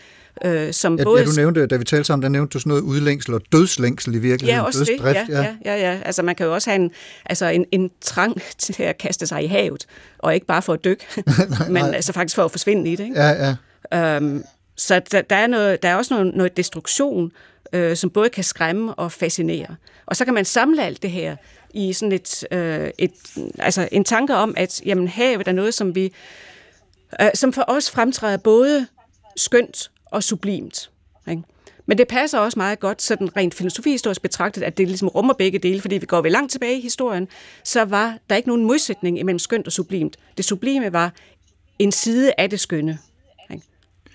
[0.45, 1.21] Øh, som ja, både...
[1.21, 4.15] ja, du nævnte, da vi talte sammen, der nævnte du sådan noget udlængsel og dødslængsel
[4.15, 4.61] i virkeligheden.
[4.61, 5.03] Ja, også det.
[5.03, 5.55] Ja, ja.
[5.65, 6.91] Ja, ja, Altså man kan jo også have en,
[7.25, 9.85] altså en, en trang til at kaste sig i havet,
[10.19, 11.91] og ikke bare for at dykke, nej, men nej.
[11.95, 13.03] altså faktisk for at forsvinde i det.
[13.03, 13.21] Ikke?
[13.21, 13.55] Ja,
[13.91, 14.15] ja.
[14.15, 14.43] Øhm,
[14.75, 17.31] så der, der, er noget, der er også noget, noget destruktion,
[17.73, 19.75] øh, som både kan skræmme og fascinere.
[20.05, 21.35] Og så kan man samle alt det her
[21.73, 23.11] i sådan et, øh, et
[23.59, 26.13] altså en tanke om, at jamen, havet er noget, som vi
[27.21, 28.87] Øh, som for os fremtræder både
[29.35, 30.89] skønt og sublimt.
[31.29, 31.43] Ikke?
[31.85, 35.59] Men det passer også meget godt, sådan rent filosofihistorisk betragtet, at det ligesom rummer begge
[35.59, 37.27] dele, fordi vi går vel langt tilbage i historien,
[37.63, 40.17] så var der ikke nogen modsætning imellem skønt og sublimt.
[40.37, 41.13] Det sublime var
[41.79, 42.99] en side af det skønne.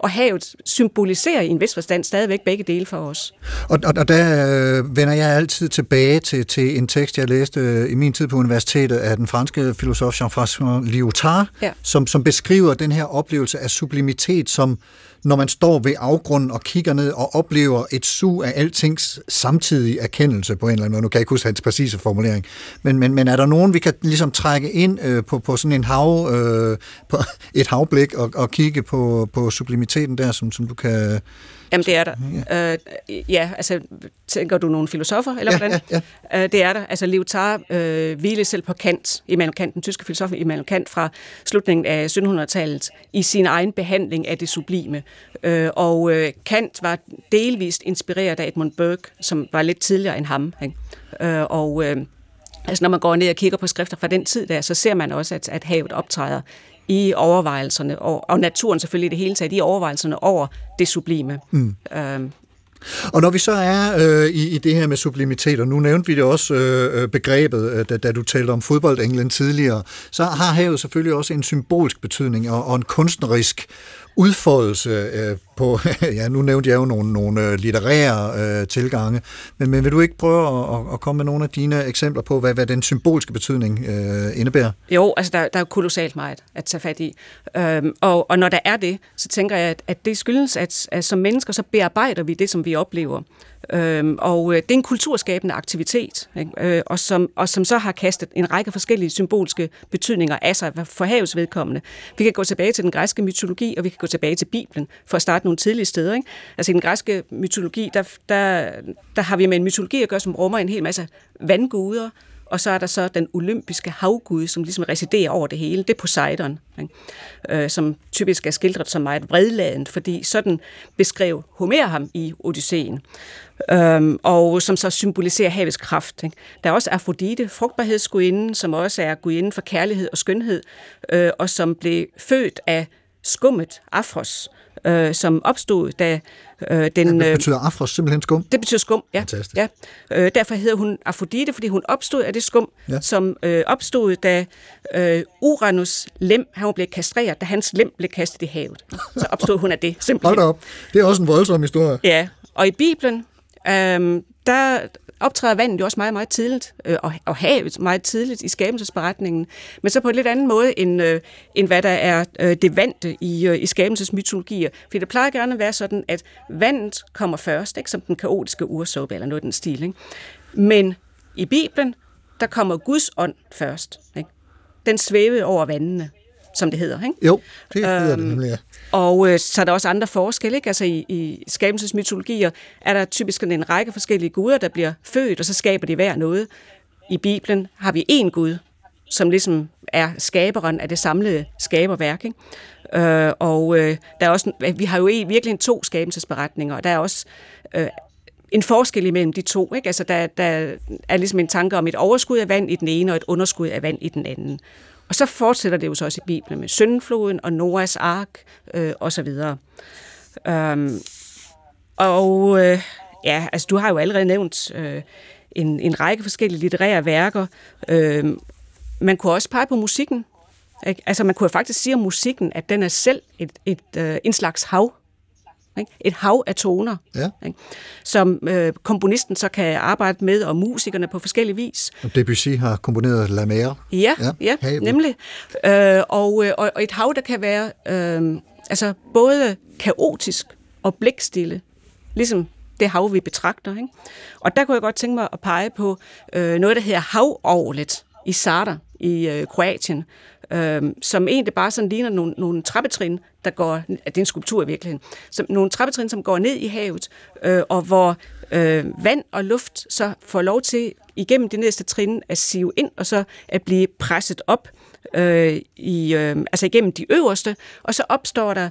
[0.00, 3.32] Og havet symboliserer i en vis forstand stadigvæk begge dele for os.
[3.68, 7.60] Og, og, og der øh, vender jeg altid tilbage til, til en tekst, jeg læste
[7.60, 11.70] øh, i min tid på universitetet af den franske filosof Jean-François Lyotard, Ja.
[11.82, 14.78] som, som beskriver den her oplevelse af sublimitet, som
[15.24, 20.00] når man står ved afgrunden og kigger ned og oplever et sug af altings samtidige
[20.00, 21.02] erkendelse på en eller anden måde.
[21.02, 22.46] Nu kan jeg ikke huske hans præcise formulering.
[22.82, 25.72] Men, men, men er der nogen, vi kan ligesom trække ind øh, på, på sådan
[25.72, 27.16] en hav, øh, på
[27.54, 31.20] et havblik og, og kigge på, på sublimiteten der, som, som du kan...
[31.72, 32.14] Jamen, det er der.
[32.50, 32.78] Ja, øh,
[33.30, 33.80] ja altså,
[34.26, 35.80] tænker du nogle filosofer, eller Ja, hvordan?
[35.90, 36.00] ja,
[36.34, 36.86] Øh, det er der.
[36.86, 41.08] Altså, Lyotard øh, hvilede selv på Kant, Immanuel Kant, den tyske filosof Immanuel Kant fra
[41.44, 45.02] slutningen af 1700-tallet, i sin egen behandling af det sublime.
[45.42, 46.98] Øh, og øh, Kant var
[47.32, 50.52] delvist inspireret af Edmund Burke, som var lidt tidligere end ham.
[50.62, 50.74] Ikke?
[51.20, 51.84] Øh, og...
[51.84, 51.96] Øh,
[52.68, 54.94] Altså når man går ned og kigger på skrifter fra den tid der, så ser
[54.94, 56.40] man også, at, at havet optræder
[56.90, 60.46] i overvejelserne, og, og naturen selvfølgelig i det hele taget, i overvejelserne over
[60.78, 61.38] det sublime.
[61.50, 61.76] Mm.
[61.96, 62.32] Øhm,
[63.12, 66.06] Og når vi så er øh, i, i det her med sublimitet, og nu nævnte
[66.06, 70.24] vi det også øh, øh, begrebet, øh, da, da du talte om fodboldenglen tidligere, så
[70.24, 73.66] har havet selvfølgelig også en symbolsk betydning og, og en kunstnerisk
[74.16, 75.78] udfoldelse øh, på,
[76.18, 79.22] ja, nu nævnte jeg jo nogle, nogle øh, litterære øh, tilgange,
[79.58, 82.22] men, men vil du ikke prøve at, at, at komme med nogle af dine eksempler
[82.22, 84.70] på, hvad, hvad den symbolske betydning øh, indebærer?
[84.90, 87.14] Jo, altså der, der er jo kolossalt meget at tage fat i.
[87.56, 90.88] Øhm, og, og når der er det, så tænker jeg, at, at det skyldes, at,
[90.92, 93.22] at som mennesker, så bearbejder vi det, som vi oplever.
[93.72, 96.50] Øhm, og øh, det er en kulturskabende aktivitet, ikke?
[96.58, 100.72] Øh, og, som, og som så har kastet en række forskellige symbolske betydninger af sig
[100.84, 101.80] for havets vedkommende.
[102.18, 104.88] Vi kan gå tilbage til den græske mytologi, og vi kan gå tilbage til Bibelen,
[105.06, 106.14] for at starte nogle tidlige steder.
[106.14, 106.28] Ikke?
[106.58, 108.70] Altså i den græske mytologi, der, der,
[109.16, 111.08] der har vi med en mytologi at gøre, som rummer en hel masse
[111.40, 112.10] vandguder,
[112.50, 115.82] og så er der så den olympiske havgud, som ligesom residerer over det hele.
[115.82, 116.94] Det er Poseidon, ikke?
[117.48, 120.60] Øh, som typisk er skildret som meget vredladent, fordi sådan
[120.96, 123.00] beskrev Homer ham i Odysseen.
[123.70, 126.22] Øhm, og som så symboliserer havets kraft.
[126.22, 126.36] Ikke?
[126.64, 130.62] Der er også Afrodite, frugtbarhedsgudinden, som også er gudinden for kærlighed og skønhed,
[131.12, 132.86] øh, og som blev født af
[133.22, 134.48] skummet Afros,
[134.84, 136.20] øh, som opstod, da
[136.70, 137.20] øh, den...
[137.20, 138.42] Det betyder afros simpelthen skum?
[138.42, 139.18] Det betyder skum, ja.
[139.18, 139.56] Fantastisk.
[139.56, 139.66] ja.
[140.10, 143.00] Øh, derfor hedder hun Afrodite, fordi hun opstod af det skum, Ja.
[143.00, 144.44] som øh, opstod, da
[144.94, 148.84] øh, Uranus lem, han blev kastreret, da hans lem blev kastet i havet.
[149.16, 150.38] Så opstod hun af det, simpelthen.
[150.38, 150.58] Hold op.
[150.92, 151.98] Det er også en voldsom historie.
[152.04, 153.26] Ja, og i Bibelen,
[153.68, 154.78] øhm, der
[155.20, 159.46] optræder vandet jo også meget, meget tidligt, øh, og, og havet meget tidligt i skabelsesberetningen,
[159.82, 161.20] men så på en lidt anden måde, end, øh,
[161.54, 164.70] end hvad der er øh, det vante i, øh, i skabelsesmytologier.
[164.92, 168.66] For det plejer gerne at være sådan, at vandet kommer først, ikke, som den kaotiske
[168.66, 169.82] ursuppe eller noget den stil.
[169.82, 169.94] Ikke?
[170.54, 170.94] Men
[171.36, 171.94] i Bibelen,
[172.40, 174.00] der kommer Guds ånd først.
[174.16, 174.30] Ikke?
[174.86, 176.10] Den svævede over vandene,
[176.54, 177.00] som det hedder.
[177.02, 177.26] Ikke?
[177.26, 177.40] Jo,
[177.72, 178.56] det hedder det Øhm, nemlig, ja.
[178.92, 180.56] Og øh, så er der også andre forskelle.
[180.56, 180.68] Ikke?
[180.68, 185.46] Altså i, i skabelsesmytologier er der typisk en række forskellige guder, der bliver født, og
[185.46, 186.46] så skaber de hver noget.
[187.10, 188.56] I Bibelen har vi én Gud,
[189.10, 192.24] som ligesom er skaberen af det samlede skaberværk.
[192.24, 193.00] Ikke?
[193.06, 196.90] Øh, og øh, der er også, vi har jo i- virkelig to skabelsesberetninger, og der
[196.90, 197.24] er også
[197.74, 197.86] øh,
[198.52, 199.74] en forskel imellem de to.
[199.74, 199.86] Ikke?
[199.88, 200.72] Altså, der, der
[201.08, 203.68] er ligesom en tanke om et overskud af vand i den ene, og et underskud
[203.68, 204.58] af vand i den anden.
[205.10, 208.28] Og så fortsætter det jo så også i Bibelen med syndfloden og Noahs ark
[208.74, 209.56] øh, og så videre.
[210.46, 211.00] Øhm,
[211.96, 212.82] og øh,
[213.24, 215.02] ja, altså du har jo allerede nævnt øh,
[215.52, 217.46] en, en række forskellige litterære værker.
[217.88, 218.24] Øh,
[219.00, 220.24] man kunne også pege på musikken.
[220.86, 221.02] Ikke?
[221.06, 224.18] Altså man kunne jo faktisk sige om musikken, at den er selv et, et, øh,
[224.24, 224.92] en slags hav.
[225.80, 225.92] Ikke?
[226.00, 227.30] Et hav af toner, Ja.
[227.46, 227.58] ikke?
[228.04, 231.90] som øh, komponisten så kan arbejde med, og musikerne på forskellige vis.
[232.04, 233.74] Og Debussy har komponeret La Mer.
[233.92, 234.82] Ja, ja, ja havet.
[234.82, 235.14] nemlig.
[235.66, 240.46] Øh, og, øh, og, og et hav, der kan være øh, altså både kaotisk
[240.82, 241.60] og blikstille,
[242.14, 242.46] ligesom
[242.80, 243.70] det hav, vi betragter.
[243.76, 243.88] Ikke?
[244.40, 245.98] Og der kunne jeg godt tænke mig at pege på
[246.32, 250.04] øh, noget, der hedder havorlet i Zadar i øh, Kroatien,
[250.52, 254.62] øh, som egentlig bare sådan ligner nogle, nogle trappetrin, der går, det er en skulptur
[254.62, 257.08] i virkeligheden, som, nogle trappetrin, som går ned i havet,
[257.42, 258.16] øh, og hvor
[258.52, 262.90] øh, vand og luft så får lov til igennem det næste trin at sive ind,
[262.96, 264.68] og så at blive presset op
[265.14, 268.70] øh, i, øh, altså igennem de øverste, og så opstår der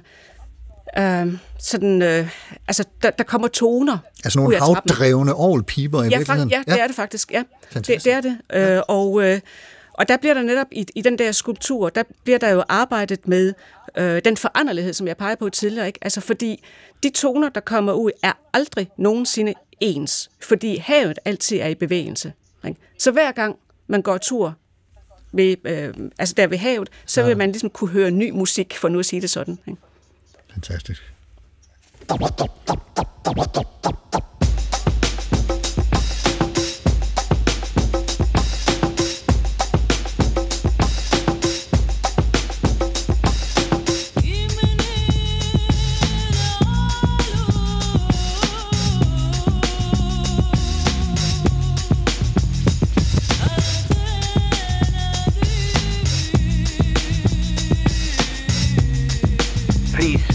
[0.98, 2.28] øh, sådan, øh,
[2.68, 6.50] altså der, der kommer toner Altså nogle havdrevne orgelpiber i ja, virkeligheden.
[6.50, 7.38] fakt, ja, det er det faktisk, ja.
[7.38, 8.04] Det, Fantastisk.
[8.04, 8.38] det er det.
[8.76, 9.40] Øh, og, øh,
[9.92, 13.28] og der bliver der netop i, i den der skulptur, der bliver der jo arbejdet
[13.28, 13.54] med
[13.96, 15.86] øh, den foranderlighed, som jeg pegede på tidligere.
[15.86, 15.98] Ikke?
[16.02, 16.64] Altså fordi
[17.02, 22.32] de toner, der kommer ud, er aldrig nogensinde ens, fordi havet altid er i bevægelse.
[22.66, 22.80] Ikke?
[22.98, 24.56] Så hver gang man går tur
[25.32, 28.88] ved, øh, altså der ved havet, så vil man ligesom kunne høre ny musik, for
[28.88, 29.58] nu at sige det sådan.
[29.66, 29.80] Ikke?
[30.52, 31.02] Fantastisk.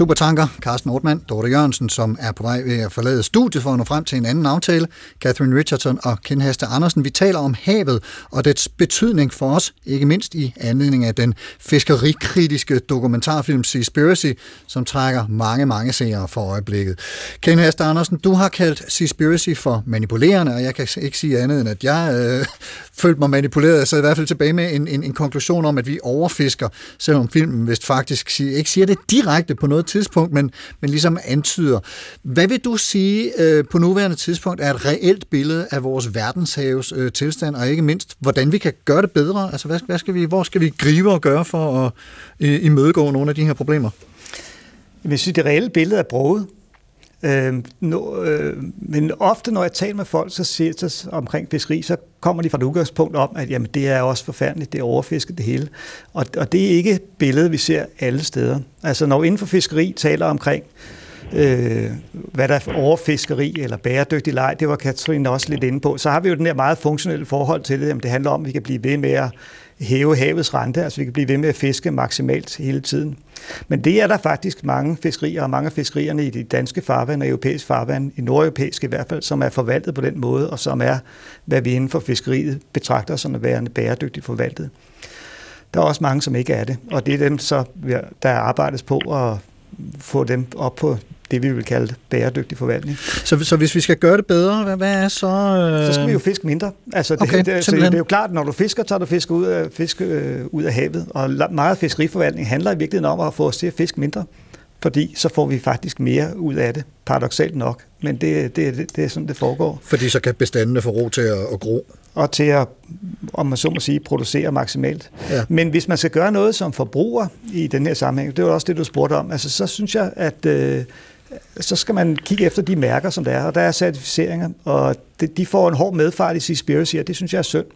[0.00, 3.78] Supertanker, Carsten Ortmann, Dorte Jørgensen, som er på vej ved at forlade studiet for at
[3.78, 4.86] nå frem til en anden aftale.
[5.20, 7.04] Catherine Richardson og Ken Haste Andersen.
[7.04, 11.34] Vi taler om havet og dets betydning for os, ikke mindst i anledning af den
[11.58, 14.26] fiskerikritiske dokumentarfilm Seaspiracy,
[14.66, 16.98] som trækker mange, mange seere for øjeblikket.
[17.40, 21.60] Ken Haste Andersen, du har kaldt Seaspiracy for manipulerende, og jeg kan ikke sige andet
[21.60, 22.46] end, at jeg øh,
[22.92, 23.78] følte mig manipuleret.
[23.78, 26.68] Jeg sad i hvert fald tilbage med en, en, en konklusion om, at vi overfisker,
[26.98, 31.18] selvom filmen vist faktisk siger, ikke siger det direkte på noget tidspunkt, men, men ligesom
[31.24, 31.80] antyder.
[32.22, 36.92] Hvad vil du sige øh, på nuværende tidspunkt er et reelt billede af vores verdenshaves
[36.96, 39.52] øh, tilstand, og ikke mindst, hvordan vi kan gøre det bedre?
[39.52, 41.92] Altså, hvad, hvad skal vi, hvor skal vi gribe og gøre for at
[42.40, 43.90] øh, imødegå nogle af de her problemer?
[45.04, 46.46] Jeg synes, det reelle billede er broget.
[47.22, 51.82] Øh, no, øh, men ofte, når jeg taler med folk så siger, så omkring fiskeri,
[51.82, 54.82] så kommer de fra et udgangspunkt om, at jamen, det er også forfærdeligt, det er
[54.82, 55.68] overfisket det hele.
[56.12, 58.58] Og, og det er ikke billedet, vi ser alle steder.
[58.82, 60.64] Altså, når vi inden for fiskeri taler omkring,
[61.32, 65.98] øh, hvad der er overfiskeri eller bæredygtig leg, det var Katrine også lidt inde på,
[65.98, 67.88] så har vi jo den der meget funktionelle forhold til det.
[67.88, 69.30] Jamen, det handler om, at vi kan blive ved med at
[69.80, 73.18] hæve havets rente, altså vi kan blive ved med at fiske maksimalt hele tiden.
[73.68, 77.22] Men det er der faktisk mange fiskerier, og mange af fiskerierne i de danske farvand
[77.22, 80.58] og europæiske farvand, i nordeuropæiske i hvert fald, som er forvaltet på den måde, og
[80.58, 80.98] som er,
[81.44, 84.70] hvad vi inden for fiskeriet betragter som at være bæredygtigt forvaltet.
[85.74, 87.64] Der er også mange, som ikke er det, og det er dem, så,
[88.22, 89.38] der arbejdes på at
[89.98, 90.96] få dem op på
[91.30, 92.98] det, vi vil kalde bæredygtig forvaltning.
[92.98, 95.26] Så, så hvis vi skal gøre det bedre, hvad, hvad er så...
[95.26, 95.86] Øh...
[95.86, 96.72] Så skal vi jo fiske mindre.
[96.92, 97.92] Altså, det, Okay, det, så simpelthen.
[97.92, 100.62] det er jo klart, når du fisker, tager du fisk ud af, fisk, øh, ud
[100.62, 101.06] af havet.
[101.10, 104.24] Og meget fiskeriforvaltning handler i virkeligheden om at få os til at fiske mindre.
[104.82, 107.82] Fordi så får vi faktisk mere ud af det, paradoxalt nok.
[108.02, 109.80] Men det, det, det, det er sådan, det foregår.
[109.82, 111.86] Fordi så kan bestandene få ro til at, at gro.
[112.14, 112.68] Og til at,
[113.32, 115.10] om man så må sige, producere maksimalt.
[115.30, 115.44] Ja.
[115.48, 118.64] Men hvis man skal gøre noget som forbruger i den her sammenhæng, det var også
[118.64, 120.84] det, du spurgte om, altså så synes jeg, at øh,
[121.60, 124.96] så skal man kigge efter de mærker, som der er, og der er certificeringer, og
[125.20, 127.66] det, de får en hård medfart i Seaspiracy, og det synes jeg er synd.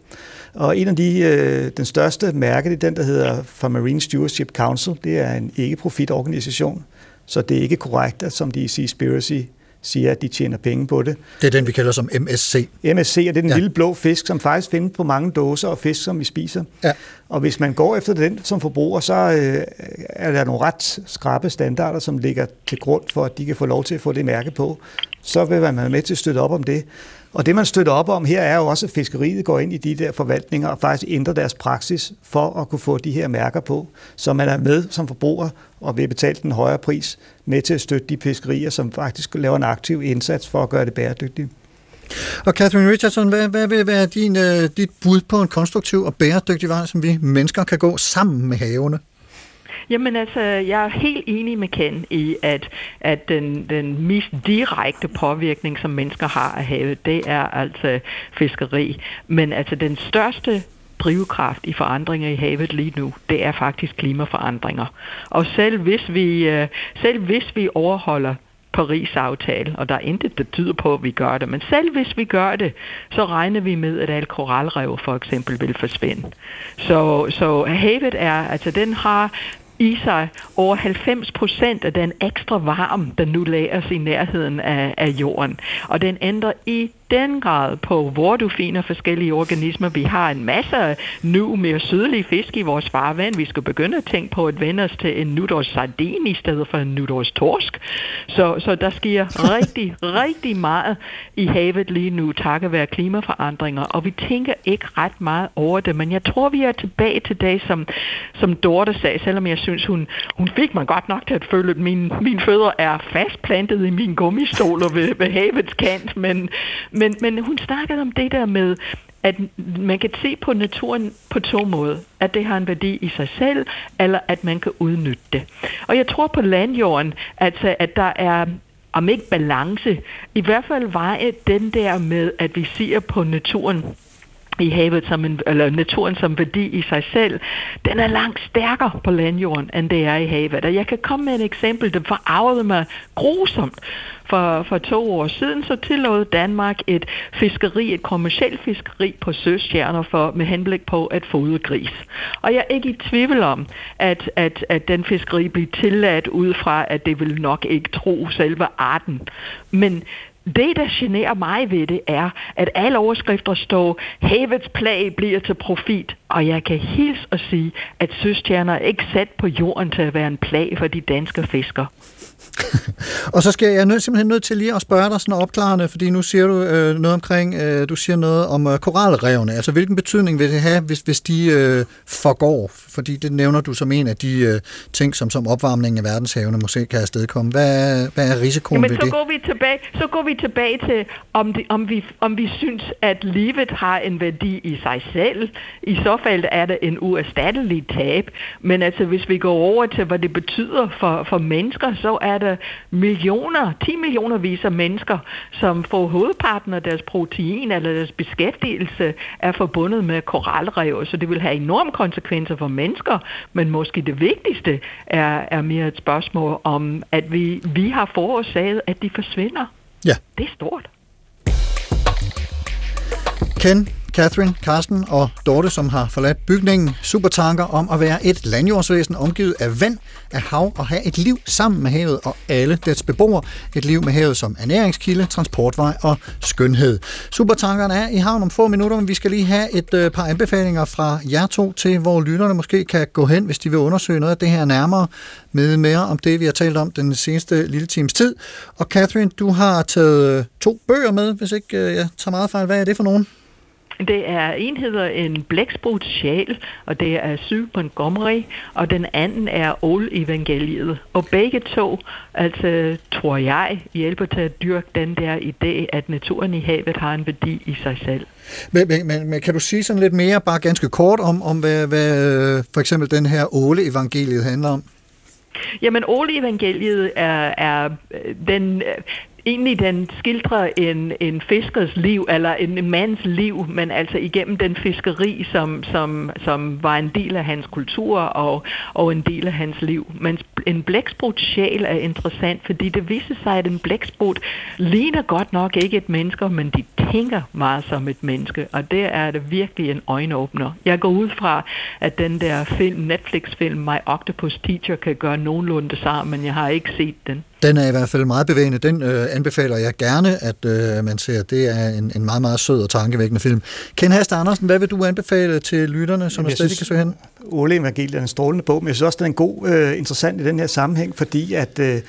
[0.53, 4.01] Og en af de, øh, den største mærke, det er den, der hedder for Marine
[4.01, 4.93] Stewardship Council.
[5.03, 6.85] Det er en ikke-profit organisation,
[7.25, 9.41] så det er ikke korrekt, at som de i Seaspiracy
[9.85, 11.17] siger, at de tjener penge på det.
[11.41, 12.67] Det er den, vi kalder som MSC.
[12.83, 13.49] MSC er det den Ja.
[13.49, 13.55] ja.
[13.55, 16.63] lille blå fisk, som faktisk findes på mange dåser og fisk, som vi spiser.
[16.83, 16.91] Ja.
[17.29, 19.63] Og hvis man går efter den som forbruger, så øh,
[20.09, 23.65] er der nogle ret skrappe standarder, som ligger til grund for, at de kan få
[23.65, 24.77] lov til at få det mærke på.
[25.21, 26.83] Så vil man være med til at støtte op om det.
[27.35, 29.77] Og det, man støtter op om her, er jo også, at fiskeriet går ind i
[29.77, 33.59] de der forvaltninger og faktisk ændrer deres praksis for at kunne få de her mærker
[33.59, 35.49] på, så man er med som forbruger
[35.81, 39.55] og vil betale den højere pris med til at støtte de fiskerier, som faktisk laver
[39.55, 41.49] en aktiv indsats for at gøre det bæredygtigt.
[42.45, 46.15] Og Catherine Richardson, hvad, hvad vil være din, øh, dit bud på en konstruktiv og
[46.15, 48.99] bæredygtig vej, som vi mennesker kan gå sammen med havene?
[49.89, 52.69] Jamen altså, jeg er helt enig med Ken i, at,
[53.01, 57.99] at den, den mest direkte påvirkning, som mennesker har af havet, det er altså
[58.31, 59.01] fiskeri.
[59.27, 60.63] Men altså den største
[60.99, 64.85] drivkraft i forandringer i havet lige nu, det er faktisk klimaforandringer.
[65.29, 66.67] Og selv hvis vi, øh,
[67.01, 68.35] selv hvis vi overholder
[68.75, 71.49] Paris-aftale, og der er intet, der tyder på, at vi gør det.
[71.49, 72.73] Men selv hvis vi gør det,
[73.11, 76.31] så regner vi med, at alle koralrev for eksempel vil forsvinde.
[76.77, 79.31] Så, så havet er, altså den har
[79.79, 84.93] i sig over 90 procent af den ekstra varme, der nu lagres i nærheden af,
[84.97, 85.59] af jorden.
[85.89, 89.89] Og den ændrer i den grad på, hvor du finder forskellige organismer.
[89.89, 93.35] Vi har en masse nu mere sydlige fisk i vores farvand.
[93.35, 96.67] Vi skal begynde at tænke på at vende os til en nudårs sardin i stedet
[96.67, 97.79] for en nudårs torsk.
[98.27, 99.25] Så, så der sker
[99.55, 100.97] rigtig, rigtig meget
[101.35, 105.95] i havet lige nu, takket være klimaforandringer, og vi tænker ikke ret meget over det,
[105.95, 107.87] men jeg tror, vi er tilbage til det, som,
[108.33, 111.71] som Dorte sagde, selvom jeg synes, hun, hun fik mig godt nok til at føle,
[111.71, 116.49] at mine, mine fødder er fastplantet i min gummistoler ved, ved havets kant, men,
[116.95, 118.75] men, men hun snakkede om det der med,
[119.23, 119.35] at
[119.77, 121.97] man kan se på naturen på to måder.
[122.19, 123.65] At det har en værdi i sig selv,
[123.99, 125.43] eller at man kan udnytte det.
[125.87, 128.45] Og jeg tror på landjorden, altså, at der er
[128.93, 130.01] om ikke balance,
[130.35, 133.83] i hvert fald veje den der med, at vi ser på naturen
[134.59, 137.39] i havet som en, eller naturen som værdi i sig selv,
[137.85, 140.65] den er langt stærkere på landjorden, end det er i havet.
[140.65, 142.85] Og jeg kan komme med et eksempel, der forarvede mig
[143.15, 143.79] grusomt.
[144.29, 150.01] For, for to år siden så tillod Danmark et fiskeri, et kommersielt fiskeri på søstjerner
[150.01, 151.93] for, med henblik på at fodre gris.
[152.41, 153.67] Og jeg er ikke i tvivl om,
[153.99, 158.27] at, at, at den fiskeri bliver tilladt ud fra, at det vil nok ikke tro
[158.29, 159.21] selve arten.
[159.71, 160.03] Men
[160.45, 165.53] det, der generer mig ved det, er, at alle overskrifter står, havets plag bliver til
[165.53, 166.15] profit.
[166.29, 170.13] Og jeg kan hilse og sige, at søstjerner er ikke sat på jorden til at
[170.13, 171.87] være en plag for de danske fiskere.
[173.35, 176.09] Og så skal jeg nød, simpelthen nødt til lige at spørge dig sådan opklarende, fordi
[176.09, 179.53] nu siger du øh, noget omkring, øh, du siger noget om øh, koralrevne.
[179.53, 182.71] Altså hvilken betydning vil det have, hvis, hvis de øh, forgår?
[182.73, 184.59] Fordi det nævner du som en af de øh,
[184.93, 187.51] ting, som som opvarmningen af verdenshavene måske kan afstedkomme.
[187.51, 189.11] Hvad, er- hvad er risikoen Jamen, ved så det?
[189.13, 192.83] går vi tilbage, så går vi tilbage til, om, det, om, vi, om vi synes,
[193.01, 195.49] at livet har en værdi i sig selv.
[195.83, 198.29] I så fald er det en uerstattelig tab.
[198.61, 202.37] Men altså, hvis vi går over til, hvad det betyder for, for mennesker, så er
[202.45, 202.55] der
[202.89, 205.17] millioner, 10 millioner vis af mennesker,
[205.51, 211.05] som får hovedparten af deres protein eller deres beskæftigelse er forbundet med koralrev.
[211.05, 213.19] Så det vil have enorme konsekvenser for mennesker,
[213.53, 218.81] men måske det vigtigste er, er mere et spørgsmål om, at vi, vi har forårsaget,
[218.87, 219.65] at de forsvinder.
[220.05, 220.13] Ja.
[220.37, 220.89] Det er stort.
[223.59, 226.95] Ken, Catherine, Carsten og Dorte, som har forladt bygningen.
[227.01, 229.97] Supertanker om at være et landjordsvæsen omgivet af vand,
[230.31, 233.41] af hav og have et liv sammen med havet og alle dets beboere.
[233.75, 236.99] Et liv med havet som ernæringskilde, transportvej og skønhed.
[237.31, 240.25] Supertankerne er i havn om få minutter, men vi skal lige have et øh, par
[240.25, 244.19] anbefalinger fra jer to til, hvor lytterne måske kan gå hen, hvis de vil undersøge
[244.19, 245.07] noget af det her nærmere
[245.51, 248.35] med mere om det, vi har talt om den seneste lille times tid.
[248.75, 252.49] Og Catherine, du har taget øh, to bøger med, hvis ikke øh, jeg tager meget
[252.49, 252.65] fejl.
[252.65, 253.27] Hvad er det for nogen?
[253.99, 258.41] Det er en hedder en blæksprut sjæl, og det er Syv Montgomery,
[258.73, 260.97] og den anden er Old Evangeliet.
[261.13, 261.99] Og begge to,
[262.33, 267.13] altså tror jeg, hjælper til at dyrke den der idé, at naturen i havet har
[267.13, 268.25] en værdi i sig selv.
[268.71, 271.59] Men, men, men, men kan du sige sådan lidt mere, bare ganske kort, om, om
[271.59, 274.83] hvad, hvad for eksempel den her Åle-evangeliet handler om?
[275.81, 277.89] Jamen, Ole Evangeliet er, er
[278.47, 278.83] den...
[279.47, 284.57] Egentlig den skildrer en, en fiskers liv, eller en, en mands liv, men altså igennem
[284.57, 289.47] den fiskeri, som, som, som var en del af hans kultur og, og en del
[289.47, 290.11] af hans liv.
[290.19, 294.39] Men en blæksprut sjæl er interessant, fordi det viser sig, at en blæksprut
[294.77, 299.05] ligner godt nok ikke et menneske, men de tænker meget som et menneske, og det
[299.15, 300.71] er det virkelig en øjenåbner.
[300.85, 301.65] Jeg går ud fra,
[301.99, 306.53] at den der film, Netflix-film, My Octopus Teacher, kan gøre nogenlunde det samme, men jeg
[306.53, 307.43] har ikke set den.
[307.63, 308.77] Den er i hvert fald meget bevægende.
[308.77, 311.43] Den øh, anbefaler jeg gerne, at øh, man ser.
[311.43, 313.61] Det er en, en meget, meget sød og tankevækkende film.
[313.95, 317.15] Ken Hast Andersen, hvad vil du anbefale til lytterne, som er stadig kan søge hen?
[317.51, 319.97] Åle Evangeliet er en strålende bog, men jeg synes også, den er en god, øh,
[319.97, 322.01] interessant i den her sammenhæng, fordi at øh,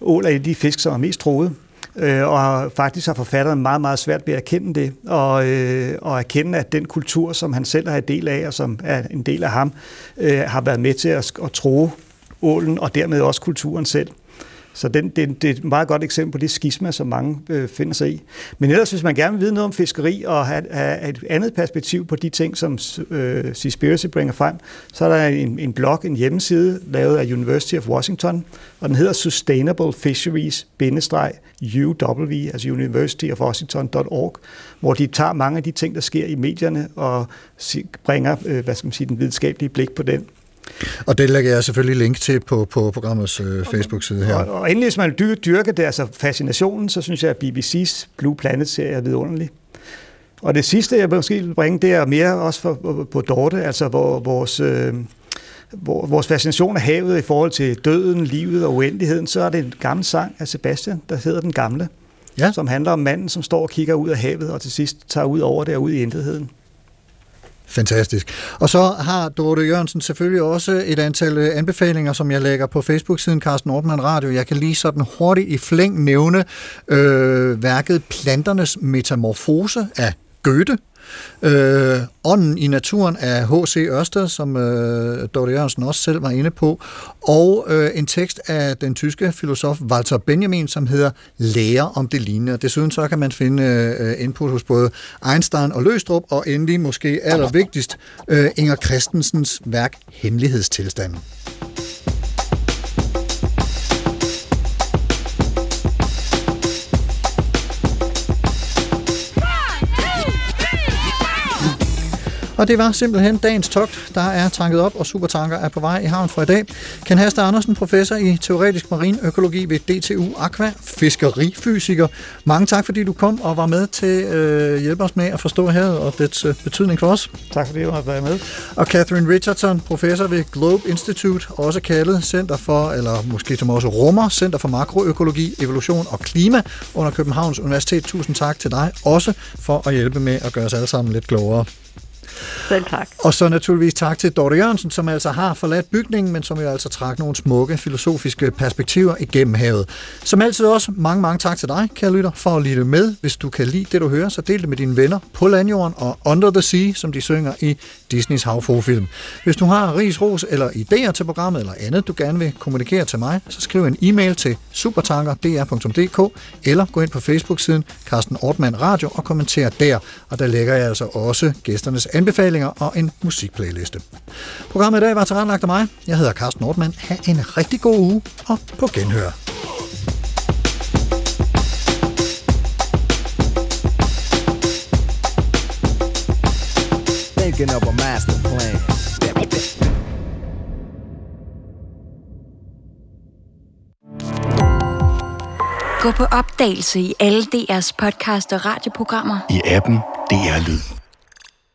[0.00, 1.50] ål er et af de fisk, som er mest troet.
[1.96, 6.18] Øh, og faktisk har forfatteren meget, meget svært ved at erkende det, og, øh, og
[6.18, 9.22] erkende, at den kultur, som han selv har en del af, og som er en
[9.22, 9.72] del af ham,
[10.18, 11.90] øh, har været med til at, at tro
[12.42, 14.08] ålen, og dermed også kulturen selv.
[14.74, 17.68] Så den, det, det er et meget godt eksempel på det skisma, som mange øh,
[17.68, 18.22] finder sig i.
[18.58, 21.54] Men ellers, hvis man gerne vil vide noget om fiskeri og have, have et andet
[21.54, 22.78] perspektiv på de ting, som
[23.10, 24.56] øh, Seaspiracy bringer frem,
[24.92, 28.44] så er der en, en blog, en hjemmeside, lavet af University of Washington,
[28.80, 34.36] og den hedder Sustainable Fisheries-UW, altså University of Washington.org,
[34.80, 37.26] hvor de tager mange af de ting, der sker i medierne, og
[38.04, 40.26] bringer, øh, hvad skal man sige, den videnskabelige blik på den.
[41.06, 44.34] Og det lægger jeg selvfølgelig link til på, på programmets øh, Facebook-side her.
[44.34, 47.44] Og, og endelig, hvis man vil dy- dyrke det, altså fascinationen, så synes jeg, at
[47.44, 49.50] BBC's Blue Planet-serie er vidunderlig.
[50.42, 53.64] Og det sidste, jeg måske vil bringe, det er mere også for, på, på Dorte,
[53.64, 54.94] altså hvor vores, øh,
[55.72, 59.64] hvor, vores fascination af havet i forhold til døden, livet og uendeligheden, så er det
[59.64, 61.88] en gammel sang af Sebastian, der hedder Den Gamle,
[62.38, 62.52] ja.
[62.52, 65.24] som handler om manden, som står og kigger ud af havet, og til sidst tager
[65.24, 66.50] ud over det og ud i intetheden.
[67.66, 68.28] Fantastisk.
[68.60, 72.82] Og så har Dorte Jørgensen selvfølgelig også et antal øh, anbefalinger, som jeg lægger på
[72.82, 74.30] Facebook-siden Carsten Ortmann Radio.
[74.30, 76.44] Jeg kan lige sådan hurtigt i flæng nævne
[76.88, 80.12] øh, værket Planternes Metamorfose af
[80.42, 80.78] Goethe.
[81.42, 83.76] Øh, Ånden i naturen af H.C.
[83.76, 86.80] Ørsted, som øh, Dorte Jørgensen også selv var inde på,
[87.22, 92.20] og øh, en tekst af den tyske filosof Walter Benjamin, som hedder Lære om det
[92.20, 92.56] lignende.
[92.56, 93.62] Desuden så kan man finde
[94.00, 94.90] øh, input hos både
[95.32, 97.96] Einstein og Løstrup, og endelig måske allervigtigst
[98.28, 101.18] øh, Inger Christensens værk Hemmelighedstilstanden.
[112.64, 115.98] Og det var simpelthen dagens togt, der er tanket op, og Supertanker er på vej
[115.98, 116.64] i havn for i dag.
[117.06, 122.06] Ken Haster Andersen, professor i teoretisk marinøkologi ved DTU Aqua, fiskerifysiker.
[122.44, 125.40] Mange tak, fordi du kom og var med til at øh, hjælpe os med at
[125.40, 127.30] forstå havet og dets øh, betydning for os.
[127.52, 128.38] Tak fordi du har været med.
[128.76, 133.88] Og Catherine Richardson, professor ved Globe Institute, også kaldet Center for, eller måske som også
[133.88, 136.62] rummer, Center for Makroøkologi, Evolution og Klima
[136.94, 138.04] under Københavns Universitet.
[138.04, 141.26] Tusind tak til dig også for at hjælpe med at gøre os alle sammen lidt
[141.26, 141.64] klogere.
[142.68, 143.08] Selv tak.
[143.18, 146.68] Og så naturligvis tak til Dorte Jørgensen, som altså har forladt bygningen, men som jo
[146.68, 149.88] altså trak nogle smukke filosofiske perspektiver igennem havet.
[150.24, 153.14] Som altid også mange, mange tak til dig, kære lytter, for at lytte med.
[153.20, 155.94] Hvis du kan lide det, du hører, så del det med dine venner på landjorden
[155.96, 157.76] og Under the Sea, som de synger i
[158.10, 159.06] Disneys havfrufilm.
[159.44, 163.04] Hvis du har ris, ros eller idéer til programmet eller andet, du gerne vil kommunikere
[163.04, 168.80] til mig, så skriv en e-mail til supertanker.dr.dk eller gå ind på Facebook-siden Carsten Ortmann
[168.80, 169.98] Radio og kommenter der.
[170.28, 174.00] Og der lægger jeg altså også gæsternes anbefalinger og en musikplayliste.
[174.70, 175.86] Programmet i dag var tilrettelagt af mig.
[176.06, 176.94] Jeg hedder Carsten Ortmann.
[176.98, 179.30] Ha' en rigtig god uge og på genhør.
[187.36, 188.80] Thinking of a master plan.
[196.00, 199.38] Gå på opdagelse i alle DR's podcast og radioprogrammer.
[199.50, 199.96] I appen
[200.30, 201.03] DR Lyd.